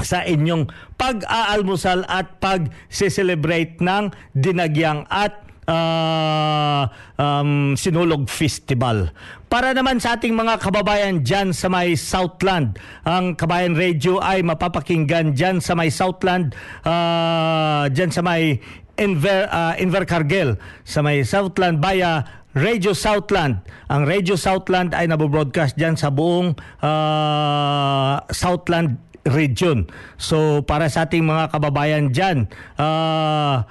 sa 0.00 0.24
inyong 0.24 0.72
pag-aalmusal 0.96 2.08
at 2.08 2.40
pag-celebrate 2.40 3.76
ng 3.84 4.08
dinagyang 4.32 5.04
at 5.12 5.36
ah, 5.68 6.88
um, 7.20 7.76
Sinulog 7.76 8.26
Festival. 8.32 9.12
Para 9.52 9.76
naman 9.76 10.00
sa 10.00 10.16
ating 10.16 10.32
mga 10.32 10.56
kababayan 10.64 11.20
dyan 11.20 11.52
sa 11.52 11.68
may 11.68 11.92
Southland, 11.92 12.80
ang 13.04 13.36
Kabayan 13.36 13.76
Radio 13.76 14.16
ay 14.16 14.40
mapapakinggan 14.40 15.36
dyan 15.36 15.60
sa 15.60 15.76
may 15.76 15.92
Southland, 15.92 16.56
ah, 16.88 17.84
dyan 17.92 18.08
sa 18.08 18.24
may 18.24 18.56
Inver, 18.96 19.48
ah, 19.52 19.76
Invercargill, 19.76 20.56
sa 20.88 21.04
may 21.04 21.20
Southland 21.24 21.84
via 21.84 22.24
Radio 22.52 22.92
Southland. 22.92 23.64
Ang 23.88 24.04
Radio 24.04 24.36
Southland 24.36 24.92
ay 24.92 25.08
nabobroadcast 25.08 25.76
dyan 25.76 25.96
sa 25.96 26.12
buong 26.12 26.56
ah, 26.80 28.24
Southland 28.32 29.11
region. 29.28 29.86
So 30.18 30.66
para 30.66 30.90
sa 30.90 31.06
ating 31.06 31.22
mga 31.22 31.54
kababayan 31.54 32.10
dyan, 32.10 32.50
ah, 32.78 33.66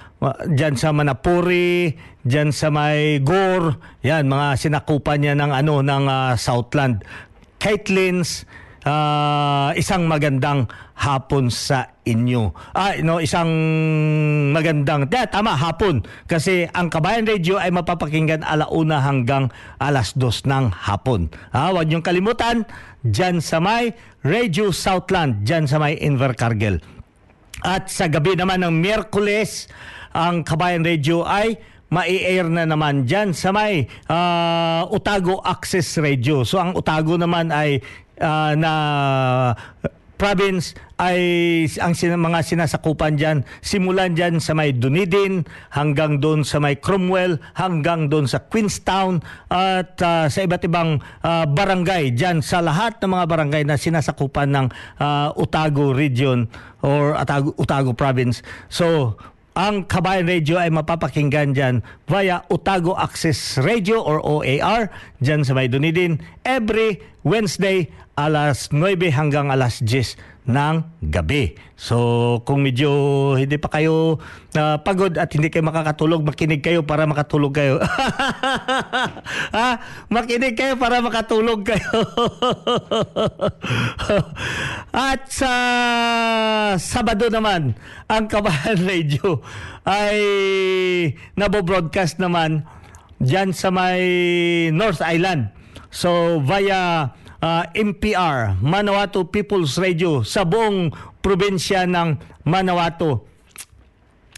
dyan 0.47 0.79
sa 0.79 0.95
Manapuri, 0.95 1.95
dyan 2.23 2.55
sa 2.55 2.71
may 2.71 3.19
Gore, 3.19 3.75
yan 4.05 4.31
mga 4.31 4.55
sinakupan 4.55 5.23
niya 5.23 5.33
ng 5.35 5.51
ano 5.51 5.83
ng 5.83 6.05
ah, 6.07 6.33
Southland. 6.39 7.03
Caitlin's 7.61 8.49
ah, 8.85 9.71
isang 9.77 10.09
magandang 10.09 10.65
hapon 10.97 11.49
sa 11.49 11.97
inyo. 12.05 12.53
Ah, 12.73 12.97
no, 13.01 13.21
isang 13.21 13.49
magandang, 14.53 15.09
yeah, 15.09 15.25
tama, 15.25 15.57
hapon. 15.57 16.05
Kasi 16.25 16.65
ang 16.73 16.89
Kabayan 16.89 17.25
Radio 17.25 17.57
ay 17.57 17.73
mapapakinggan 17.73 18.45
alauna 18.45 19.01
hanggang 19.01 19.49
alas 19.81 20.13
dos 20.17 20.45
ng 20.45 20.73
hapon. 20.73 21.29
Ah, 21.53 21.73
huwag 21.73 21.89
niyong 21.89 22.05
kalimutan, 22.05 22.65
dyan 23.01 23.41
sa 23.41 23.61
may 23.61 23.93
Radio 24.21 24.69
Southland, 24.69 25.41
dyan 25.45 25.65
sa 25.65 25.81
may 25.81 25.97
Invercargill. 25.97 26.81
At 27.61 27.89
sa 27.93 28.09
gabi 28.09 28.33
naman 28.33 28.65
ng 28.65 28.73
Miyerkules, 28.73 29.69
ang 30.13 30.41
Kabayan 30.41 30.81
Radio 30.81 31.21
ay 31.25 31.57
mai-air 31.91 32.47
na 32.47 32.63
naman 32.63 33.03
dyan 33.03 33.35
sa 33.35 33.51
may 33.51 33.85
ah, 34.07 34.87
Otago 34.87 35.43
Access 35.43 35.99
Radio. 35.99 36.41
So 36.47 36.57
ang 36.57 36.73
Otago 36.73 37.19
naman 37.19 37.51
ay 37.51 37.83
ah, 38.21 38.53
na 38.53 38.73
province 40.21 40.77
ay 41.01 41.17
ang 41.81 41.97
sin- 41.97 42.13
mga 42.13 42.45
sinasakupan 42.45 43.17
dyan, 43.17 43.41
simulan 43.65 44.13
dyan 44.13 44.37
sa 44.37 44.53
may 44.53 44.69
Dunedin, 44.69 45.49
hanggang 45.73 46.21
doon 46.21 46.45
sa 46.45 46.61
may 46.61 46.77
Cromwell, 46.77 47.41
hanggang 47.57 48.05
doon 48.05 48.29
sa 48.29 48.37
Queenstown, 48.37 49.25
at 49.49 49.97
ah, 50.05 50.29
sa 50.29 50.39
iba't 50.45 50.61
ibang 50.69 51.01
ah, 51.25 51.49
barangay 51.49 52.13
dyan, 52.13 52.45
sa 52.45 52.61
lahat 52.61 53.01
ng 53.01 53.17
mga 53.17 53.25
barangay 53.25 53.63
na 53.65 53.81
sinasakupan 53.81 54.53
ng 54.53 54.67
ah, 55.01 55.33
Otago 55.33 55.89
region 55.89 56.45
or 56.85 57.17
Otago, 57.17 57.57
Otago 57.57 57.97
province. 57.97 58.45
So, 58.69 59.17
ang 59.51 59.83
Kabayan 59.83 60.31
Radio 60.31 60.55
ay 60.55 60.71
mapapakinggan 60.71 61.51
dyan 61.51 61.75
via 62.07 62.45
Otago 62.47 62.95
Access 62.95 63.59
Radio 63.59 63.99
or 63.99 64.23
OAR 64.23 64.87
dyan 65.19 65.43
sa 65.43 65.51
may 65.51 65.67
Dunedin 65.67 66.23
every 66.47 67.03
Wednesday 67.27 67.91
alas 68.27 68.69
9 68.69 69.09
hanggang 69.09 69.49
alas 69.49 69.81
10 69.81 70.17
ng 70.49 70.75
gabi. 71.13 71.53
So 71.77 72.41
kung 72.49 72.65
medyo 72.65 72.89
hindi 73.37 73.61
pa 73.61 73.69
kayo 73.69 74.17
ah, 74.57 74.81
pagod 74.81 75.13
at 75.17 75.29
hindi 75.37 75.53
kayo 75.53 75.61
makakatulog, 75.65 76.25
makinig 76.25 76.65
kayo 76.65 76.81
para 76.81 77.05
makatulog 77.05 77.53
kayo. 77.53 77.77
ha? 79.55 79.77
Makinig 80.13 80.57
kayo 80.57 80.73
para 80.81 80.97
makatulog 81.01 81.61
kayo. 81.61 81.93
at 85.09 85.21
sa 85.29 85.53
Sabado 86.81 87.29
naman, 87.29 87.77
ang 88.09 88.25
Kabahan 88.25 88.81
Radio 88.89 89.45
ay 89.85 90.17
nabobroadcast 91.37 92.17
naman 92.17 92.65
dyan 93.21 93.53
sa 93.53 93.69
may 93.69 94.01
North 94.73 95.05
Island. 95.05 95.53
So 95.93 96.41
via 96.41 97.13
uh, 97.41 97.63
MPR, 97.73 98.61
Manawato 98.61 99.25
People's 99.27 99.75
Radio 99.81 100.21
sa 100.21 100.45
buong 100.45 100.93
probinsya 101.19 101.89
ng 101.89 102.15
Manawato. 102.47 103.27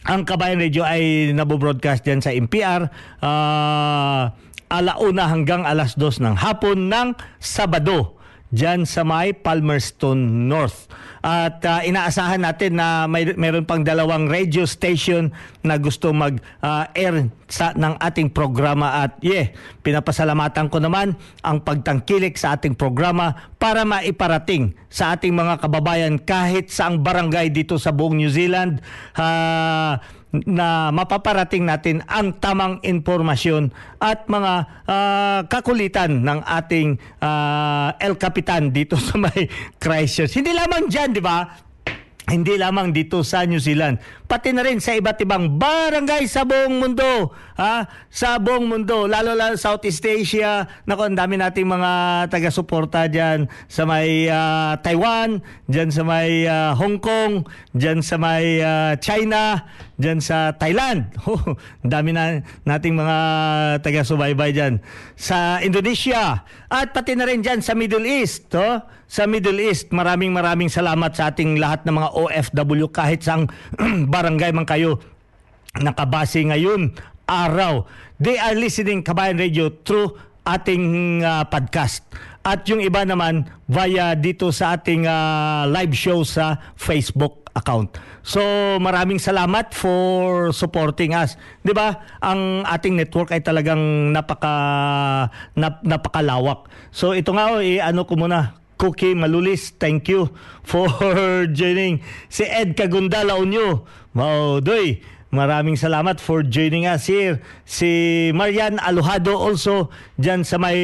Ang 0.04 0.28
Kabayan 0.28 0.60
Radio 0.60 0.84
ay 0.84 1.32
nabobroadcast 1.32 2.04
dyan 2.04 2.20
sa 2.20 2.36
MPR 2.36 2.92
uh, 3.24 4.24
alauna 4.68 5.32
hanggang 5.32 5.64
alas 5.64 5.96
dos 5.96 6.20
ng 6.20 6.36
hapon 6.36 6.92
ng 6.92 7.16
Sabado 7.40 8.23
dyan 8.54 8.86
sa 8.86 9.02
may 9.02 9.34
Palmerston 9.34 10.46
North. 10.46 10.86
At 11.26 11.66
ah, 11.66 11.82
inaasahan 11.82 12.46
natin 12.46 12.78
na 12.78 13.10
may 13.10 13.34
meron 13.34 13.66
pang 13.66 13.82
dalawang 13.82 14.30
radio 14.30 14.70
station 14.70 15.34
na 15.66 15.82
gusto 15.82 16.14
mag-air 16.14 17.34
sa 17.50 17.74
ng 17.74 17.98
ating 17.98 18.30
programa 18.30 19.02
at 19.02 19.18
yeah, 19.24 19.50
pinapasalamatan 19.82 20.68
ko 20.70 20.78
naman 20.84 21.16
ang 21.42 21.64
pagtangkilik 21.64 22.36
sa 22.36 22.60
ating 22.60 22.76
programa 22.76 23.50
para 23.58 23.88
maiparating 23.88 24.76
sa 24.92 25.16
ating 25.16 25.32
mga 25.32 25.64
kababayan 25.64 26.20
kahit 26.20 26.68
saang 26.68 27.00
barangay 27.00 27.50
dito 27.56 27.80
sa 27.80 27.96
buong 27.96 28.20
New 28.20 28.30
Zealand 28.30 28.84
ah, 29.16 30.04
na 30.34 30.90
mapaparating 30.90 31.62
natin 31.62 32.02
ang 32.10 32.34
tamang 32.42 32.82
informasyon 32.82 33.70
at 34.02 34.26
mga 34.26 34.54
ah, 34.90 35.40
kakulitan 35.46 36.26
ng 36.26 36.42
ating 36.42 36.98
ah, 37.22 37.94
El 38.02 38.18
Capitan 38.18 38.74
dito 38.74 38.98
sa 39.08 39.22
may 39.22 39.46
Christchurch. 39.78 40.34
Hindi 40.42 40.58
lamang 40.58 40.90
dyan, 40.90 41.14
di 41.14 41.22
ba? 41.22 41.70
Hindi 42.24 42.56
lamang 42.56 42.96
dito 42.96 43.20
sa 43.20 43.44
New 43.44 43.60
Zealand, 43.60 44.00
pati 44.32 44.56
na 44.56 44.64
rin 44.64 44.80
sa 44.80 44.96
iba't 44.96 45.20
ibang 45.28 45.60
barangay 45.60 46.24
sa 46.24 46.48
buong 46.48 46.80
mundo. 46.80 47.36
Ha? 47.60 47.84
Sa 48.08 48.40
buong 48.40 48.64
mundo, 48.64 49.12
lalo 49.12 49.36
lalo 49.36 49.60
Southeast 49.60 50.00
Asia. 50.08 50.64
Naku, 50.88 51.04
ang 51.04 51.20
dami 51.20 51.36
nating 51.36 51.68
mga 51.68 51.92
taga-suporta 52.32 53.12
dyan 53.12 53.52
sa 53.68 53.84
may 53.84 54.32
ah, 54.32 54.80
Taiwan, 54.80 55.44
dyan 55.68 55.92
sa 55.92 56.08
may 56.08 56.48
ah, 56.48 56.72
Hong 56.80 57.04
Kong, 57.04 57.44
dyan 57.76 58.00
sa 58.00 58.16
may 58.16 58.64
ah, 58.64 58.96
China, 59.04 59.68
dyan 60.04 60.20
sa 60.20 60.52
Thailand. 60.60 61.08
Oh, 61.24 61.56
dami 61.80 62.12
na 62.12 62.44
nating 62.68 63.00
mga 63.00 63.18
taga-subaybay 63.80 64.52
dyan. 64.52 64.84
Sa 65.16 65.64
Indonesia 65.64 66.44
at 66.68 66.92
pati 66.92 67.16
na 67.16 67.24
rin 67.24 67.40
dyan 67.40 67.64
sa 67.64 67.72
Middle 67.74 68.04
East. 68.04 68.52
Oh. 68.60 68.84
Sa 69.08 69.24
Middle 69.24 69.64
East, 69.64 69.96
maraming 69.96 70.36
maraming 70.36 70.68
salamat 70.68 71.16
sa 71.16 71.32
ating 71.32 71.56
lahat 71.58 71.88
ng 71.88 71.96
mga 71.96 72.10
OFW 72.12 72.92
kahit 72.92 73.24
sang 73.24 73.48
barangay 74.14 74.52
man 74.52 74.68
kayo 74.68 75.00
nakabase 75.80 76.44
ngayon 76.44 76.92
araw. 77.26 77.88
They 78.20 78.38
are 78.38 78.54
listening 78.54 79.02
Kabayan 79.02 79.40
Radio 79.40 79.72
through 79.72 80.20
ating 80.44 80.84
ah, 81.24 81.48
podcast. 81.48 82.04
At 82.44 82.68
yung 82.68 82.84
iba 82.84 83.08
naman 83.08 83.48
via 83.72 84.20
dito 84.20 84.52
sa 84.52 84.76
ating 84.76 85.08
ah, 85.08 85.64
live 85.66 85.96
show 85.96 86.22
sa 86.28 86.60
Facebook 86.76 87.48
account. 87.56 87.96
So 88.24 88.40
maraming 88.80 89.20
salamat 89.20 89.76
for 89.76 90.56
supporting 90.56 91.12
us. 91.12 91.36
'Di 91.60 91.76
ba? 91.76 92.00
Ang 92.24 92.64
ating 92.64 92.96
network 92.96 93.36
ay 93.36 93.44
talagang 93.44 94.16
napaka 94.16 94.56
nap, 95.60 95.84
napakalawak. 95.84 96.72
So 96.96 97.12
ito 97.12 97.36
nga 97.36 97.52
oh, 97.52 97.60
eh, 97.60 97.84
ano 97.84 98.08
ko 98.08 98.16
muna 98.16 98.64
Cookie 98.80 99.16
Malulis, 99.16 99.76
thank 99.76 100.08
you 100.08 100.32
for 100.70 100.88
joining. 101.52 102.00
Si 102.32 102.44
Ed 102.44 102.80
Kagunda 102.80 103.24
La 103.24 103.40
Unyo, 103.40 103.88
Maudoy, 104.16 105.00
maraming 105.34 105.74
salamat 105.74 106.22
for 106.22 106.46
joining 106.46 106.86
us 106.86 107.10
here. 107.10 107.42
Si 107.66 108.30
Marian 108.38 108.78
Alojado 108.78 109.34
also, 109.34 109.90
dyan 110.16 110.46
sa 110.46 110.62
may 110.62 110.78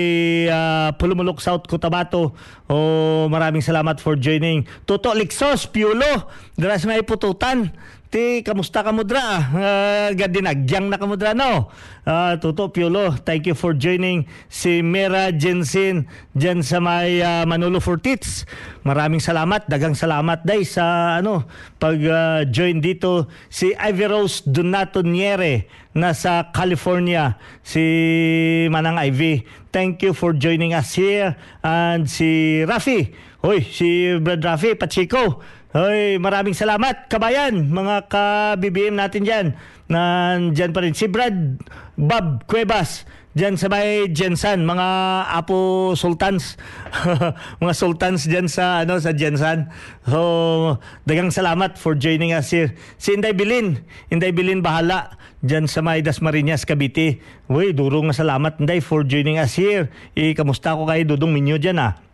ah, 0.50 0.92
Pulumulok, 0.98 1.38
South 1.38 1.70
Cotabato. 1.70 2.34
Oh, 2.66 3.30
maraming 3.30 3.62
salamat 3.62 4.02
for 4.02 4.18
joining. 4.18 4.66
Toto 4.90 5.14
Lixos, 5.14 5.70
Piolo, 5.70 6.26
dras 6.58 6.84
may 6.90 7.06
pututan. 7.06 7.70
Ti, 8.10 8.42
kamusta 8.42 8.82
ka 8.82 8.90
mudra? 8.90 9.22
Uh, 9.54 10.10
gadinagyang 10.18 10.90
na 10.90 10.98
ka 10.98 11.06
mudra, 11.06 11.38
no? 11.38 11.70
Ah, 12.10 12.42
Toto 12.42 12.74
Piolo, 12.74 13.14
thank 13.22 13.46
you 13.46 13.54
for 13.54 13.78
joining. 13.78 14.26
Si 14.50 14.82
Mera 14.82 15.30
Jensen, 15.30 16.10
dyan 16.34 16.66
sa 16.66 16.82
may 16.82 17.22
ah, 17.22 17.46
Manolo 17.46 17.78
Fortits. 17.78 18.50
Maraming 18.82 19.22
salamat, 19.22 19.70
dagang 19.70 19.94
salamat 19.94 20.42
day 20.42 20.66
sa 20.66 21.22
ano, 21.22 21.46
pag-join 21.78 22.82
dito. 22.82 23.30
Si 23.46 23.78
Ivy 23.78 24.10
Rose 24.10 24.42
Donato 24.42 25.06
Niere, 25.06 25.70
nasa 25.94 26.50
California. 26.50 27.38
Si 27.62 27.86
Manang 28.74 28.98
Ivy, 28.98 29.46
thank 29.70 30.02
you 30.02 30.18
for 30.18 30.34
joining 30.34 30.74
us 30.74 30.98
here. 30.98 31.38
And 31.62 32.10
si 32.10 32.66
Rafi, 32.66 33.30
Hoy, 33.40 33.64
si 33.64 34.20
Brad 34.20 34.44
Rafi 34.44 34.76
Pachico. 34.76 35.40
Hoy, 35.70 36.18
maraming 36.18 36.58
salamat 36.58 37.14
kabayan, 37.14 37.70
mga 37.70 38.10
ka-BBM 38.10 38.98
natin 38.98 39.22
diyan. 39.22 39.48
Nandyan 39.86 40.74
pa 40.74 40.82
rin 40.82 40.98
si 40.98 41.06
Brad 41.06 41.62
Bob 41.94 42.42
Cuevas 42.50 43.06
diyan 43.38 43.54
sa 43.54 43.70
may 43.70 44.10
Jensan, 44.10 44.66
mga 44.66 44.88
Apo 45.30 45.94
Sultans. 45.94 46.58
mga 47.62 47.74
sultans 47.78 48.26
diyan 48.26 48.50
sa 48.50 48.82
ano 48.82 48.98
sa 48.98 49.14
Jensan. 49.14 49.70
So, 50.10 50.82
dagang 51.06 51.30
salamat 51.30 51.78
for 51.78 51.94
joining 51.94 52.34
us 52.34 52.50
here. 52.50 52.74
Si 52.98 53.14
Inday 53.14 53.38
Bilin, 53.38 53.86
Inday 54.10 54.34
Bilin 54.34 54.66
bahala 54.66 55.22
diyan 55.46 55.70
sa 55.70 55.86
may 55.86 56.02
Dasmariñas, 56.02 56.66
Cavite. 56.66 57.22
Uy, 57.46 57.78
durong 57.78 58.10
salamat 58.10 58.58
Inday 58.58 58.82
for 58.82 59.06
joining 59.06 59.38
us 59.38 59.54
here. 59.54 59.94
Eh, 60.18 60.34
kamusta 60.34 60.74
ko 60.74 60.90
kay 60.90 61.06
Dudong 61.06 61.30
Minyo 61.30 61.62
diyan 61.62 61.78
ah 61.78 62.09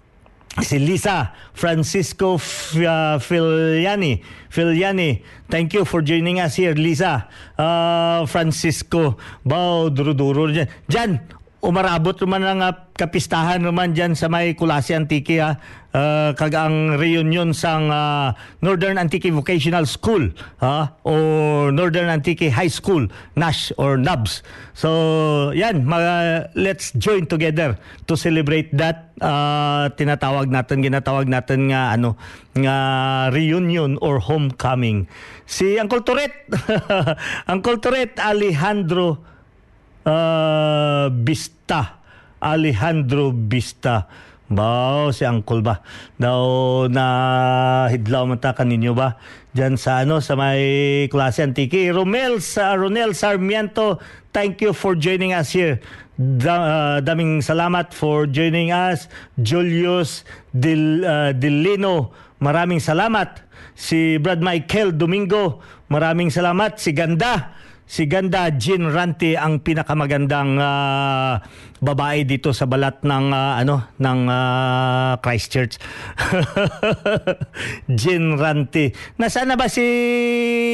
si 0.64 0.80
Lisa 0.80 1.36
Francisco 1.52 2.40
F- 2.40 2.80
uh, 2.80 3.20
Filiani. 3.20 4.24
Filiani, 4.48 5.20
thank 5.52 5.76
you 5.76 5.84
for 5.84 6.00
joining 6.00 6.40
us 6.40 6.56
here, 6.56 6.76
Lisa. 6.78 7.28
Uh, 7.60 8.24
Francisco, 8.30 9.20
bao, 9.44 9.92
duro-duro 9.92 10.48
dyan. 10.48 10.68
Dyan, 10.88 11.12
umarabot 11.60 12.16
naman 12.24 12.46
ang 12.46 12.60
uh, 12.64 12.72
kapistahan 12.96 13.60
naman 13.60 13.92
dyan 13.92 14.16
sa 14.16 14.32
may 14.32 14.56
Kulasi 14.56 14.96
Antique 14.96 15.36
ha. 15.44 15.60
Uh, 15.96 16.36
kag 16.36 16.52
ang 16.52 17.00
reunion 17.00 17.56
sang 17.56 17.88
uh, 17.88 18.36
Northern 18.60 19.00
Antique 19.00 19.32
Vocational 19.32 19.88
School 19.88 20.28
ha? 20.60 20.92
Or 21.08 21.72
Northern 21.72 22.12
Antique 22.12 22.52
High 22.52 22.68
School 22.68 23.08
NASH 23.40 23.72
or 23.80 23.96
NABS 23.96 24.44
so 24.76 25.56
yan 25.56 25.88
mga, 25.88 26.52
let's 26.60 26.92
join 27.00 27.32
together 27.32 27.80
to 28.12 28.20
celebrate 28.20 28.76
that 28.76 29.16
uh, 29.24 29.88
tinatawag 29.96 30.52
natin 30.52 30.84
ginatawag 30.84 31.32
natin 31.32 31.72
nga 31.72 31.96
ano 31.96 32.20
nga 32.60 32.76
reunion 33.32 33.96
or 34.04 34.20
homecoming. 34.20 35.08
Si 35.48 35.80
Uncle 35.80 36.04
Toret 36.04 36.52
Uncle 37.56 37.80
Toret 37.80 38.20
Alejandro 38.20 39.24
uh, 40.04 41.08
Bista 41.08 42.04
Alejandro 42.44 43.32
Bista 43.32 44.26
Bao, 44.46 45.10
si 45.10 45.26
Uncle 45.26 45.66
ba? 45.66 45.82
Daw 46.22 46.86
na 46.86 47.06
hidlaw 47.90 48.30
man 48.30 48.38
ta 48.38 48.54
kaninyo 48.54 48.94
ba? 48.94 49.18
Diyan 49.58 49.74
sa 49.74 50.06
ano 50.06 50.22
sa 50.22 50.38
may 50.38 51.10
klase 51.10 51.42
antiki. 51.42 51.90
Romel 51.90 52.38
sa 52.46 52.78
Ronel 52.78 53.18
Sarmiento, 53.18 53.98
thank 54.30 54.62
you 54.62 54.70
for 54.70 54.94
joining 54.94 55.34
us 55.34 55.50
here. 55.50 55.82
Da, 56.16 56.56
ah, 56.56 56.98
daming 57.02 57.42
salamat 57.42 57.90
for 57.90 58.30
joining 58.30 58.70
us. 58.70 59.10
Julius 59.42 60.22
Dil, 60.54 61.02
ah, 61.02 61.34
Dilino, 61.34 62.14
maraming 62.38 62.78
salamat. 62.78 63.42
Si 63.74 64.22
Brad 64.22 64.46
Michael 64.46 64.94
Domingo, 64.94 65.58
maraming 65.90 66.30
salamat. 66.30 66.78
Si 66.78 66.94
Ganda, 66.94 67.56
Si 67.86 68.10
Ganda 68.10 68.50
Jean 68.50 68.90
Ranti 68.90 69.38
ang 69.38 69.62
pinakamagandang 69.62 70.58
ah, 70.58 71.38
babae 71.86 72.26
dito 72.26 72.50
sa 72.50 72.66
balat 72.66 73.06
ng 73.06 73.30
ah, 73.30 73.62
ano 73.62 73.94
ng 74.02 74.22
ah, 74.26 75.14
Christchurch. 75.22 75.78
Jean 78.00 78.42
Ranti. 78.42 78.90
Nasaan 79.22 79.54
na 79.54 79.56
ba 79.56 79.70
si 79.70 79.86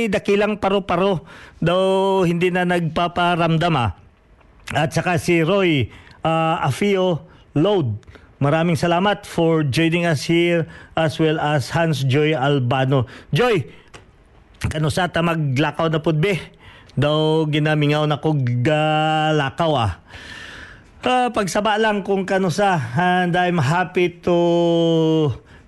Dakilang 0.07 0.63
Paro-Paro? 0.63 1.27
Daw 1.59 2.23
hindi 2.23 2.47
na 2.47 2.63
nagpaparamdam 2.63 3.75
ah. 3.75 3.99
At 4.71 4.95
saka 4.95 5.19
si 5.19 5.43
Roy 5.43 5.91
ah, 6.23 6.63
Afio 6.63 7.27
Load. 7.59 8.07
Maraming 8.41 8.79
salamat 8.79 9.27
for 9.27 9.61
joining 9.61 10.07
us 10.07 10.25
here 10.25 10.65
as 10.97 11.21
well 11.21 11.37
as 11.37 11.69
Hans 11.75 12.01
Joy 12.01 12.33
Albano. 12.33 13.05
Joy, 13.29 13.69
kano 14.65 14.89
sa 14.89 15.11
ta 15.11 15.21
maglakaw 15.21 15.93
na 15.93 16.01
pud 16.01 16.17
be? 16.17 16.41
Daw 16.97 17.45
ginamingaw 17.51 18.07
na 18.09 18.17
kog 18.17 18.41
ah, 18.65 19.35
lakaw 19.35 19.71
ah. 19.75 19.91
Ah, 21.01 21.33
pagsaba 21.33 21.81
lang 21.81 22.05
kung 22.05 22.29
kano 22.29 22.53
sa 22.53 22.77
and 22.93 23.33
I'm 23.33 23.57
happy 23.57 24.21
to 24.21 24.37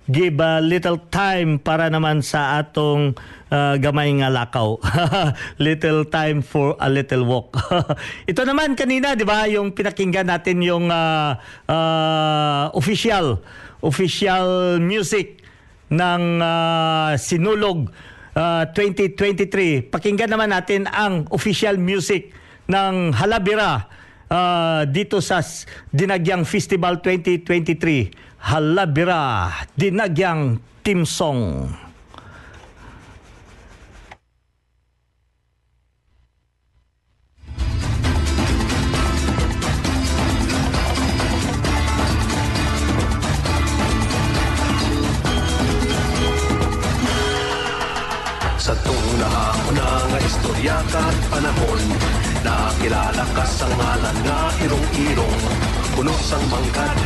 give 0.05 0.37
a 0.37 0.61
little 0.61 1.01
time 1.09 1.57
para 1.57 1.89
naman 1.89 2.21
sa 2.21 2.61
atong 2.61 3.17
ah, 3.49 3.73
gamay 3.81 4.13
nga 4.21 4.29
lakaw. 4.29 4.77
little 5.65 6.05
time 6.05 6.45
for 6.45 6.77
a 6.77 6.85
little 6.85 7.25
walk. 7.25 7.57
Ito 8.29 8.45
naman 8.45 8.77
kanina, 8.77 9.17
'di 9.17 9.25
ba, 9.25 9.49
yung 9.49 9.73
pinakinggan 9.73 10.29
natin 10.29 10.61
yung 10.61 10.93
ah, 10.93 11.41
ah, 11.65 12.69
official 12.77 13.41
official 13.81 14.77
music 14.77 15.41
ng 15.89 16.45
ah, 16.45 17.17
Sinulog 17.17 17.89
ah, 18.37 18.69
2023. 18.69 19.89
Pakinggan 19.89 20.29
naman 20.29 20.53
natin 20.53 20.85
ang 20.85 21.25
official 21.33 21.81
music 21.81 22.29
ng 22.69 23.17
Halabira 23.17 24.02
ah, 24.33 24.81
dito 24.89 25.21
sa 25.21 25.45
Dinagyang 25.93 26.41
Festival 26.41 26.97
2023. 27.05 28.49
Halabira, 28.49 29.53
Dinagyang 29.77 30.57
Team 30.81 31.05
Song. 31.05 31.69
Sa 48.63 48.71
tungna 48.79 49.27
ako 49.27 49.75
na 49.75 49.87
nga 50.07 50.19
istorya 50.23 50.77
kat 50.87 51.15
panahon 51.27 52.12
Nakilala 52.83 53.23
ka 53.31 53.47
sa 53.47 53.63
ngalan 53.63 54.17
nga 54.27 54.39
irong-irong 54.59 55.39
Puno 55.95 56.11
sang 56.19 56.43
manggad 56.51 56.99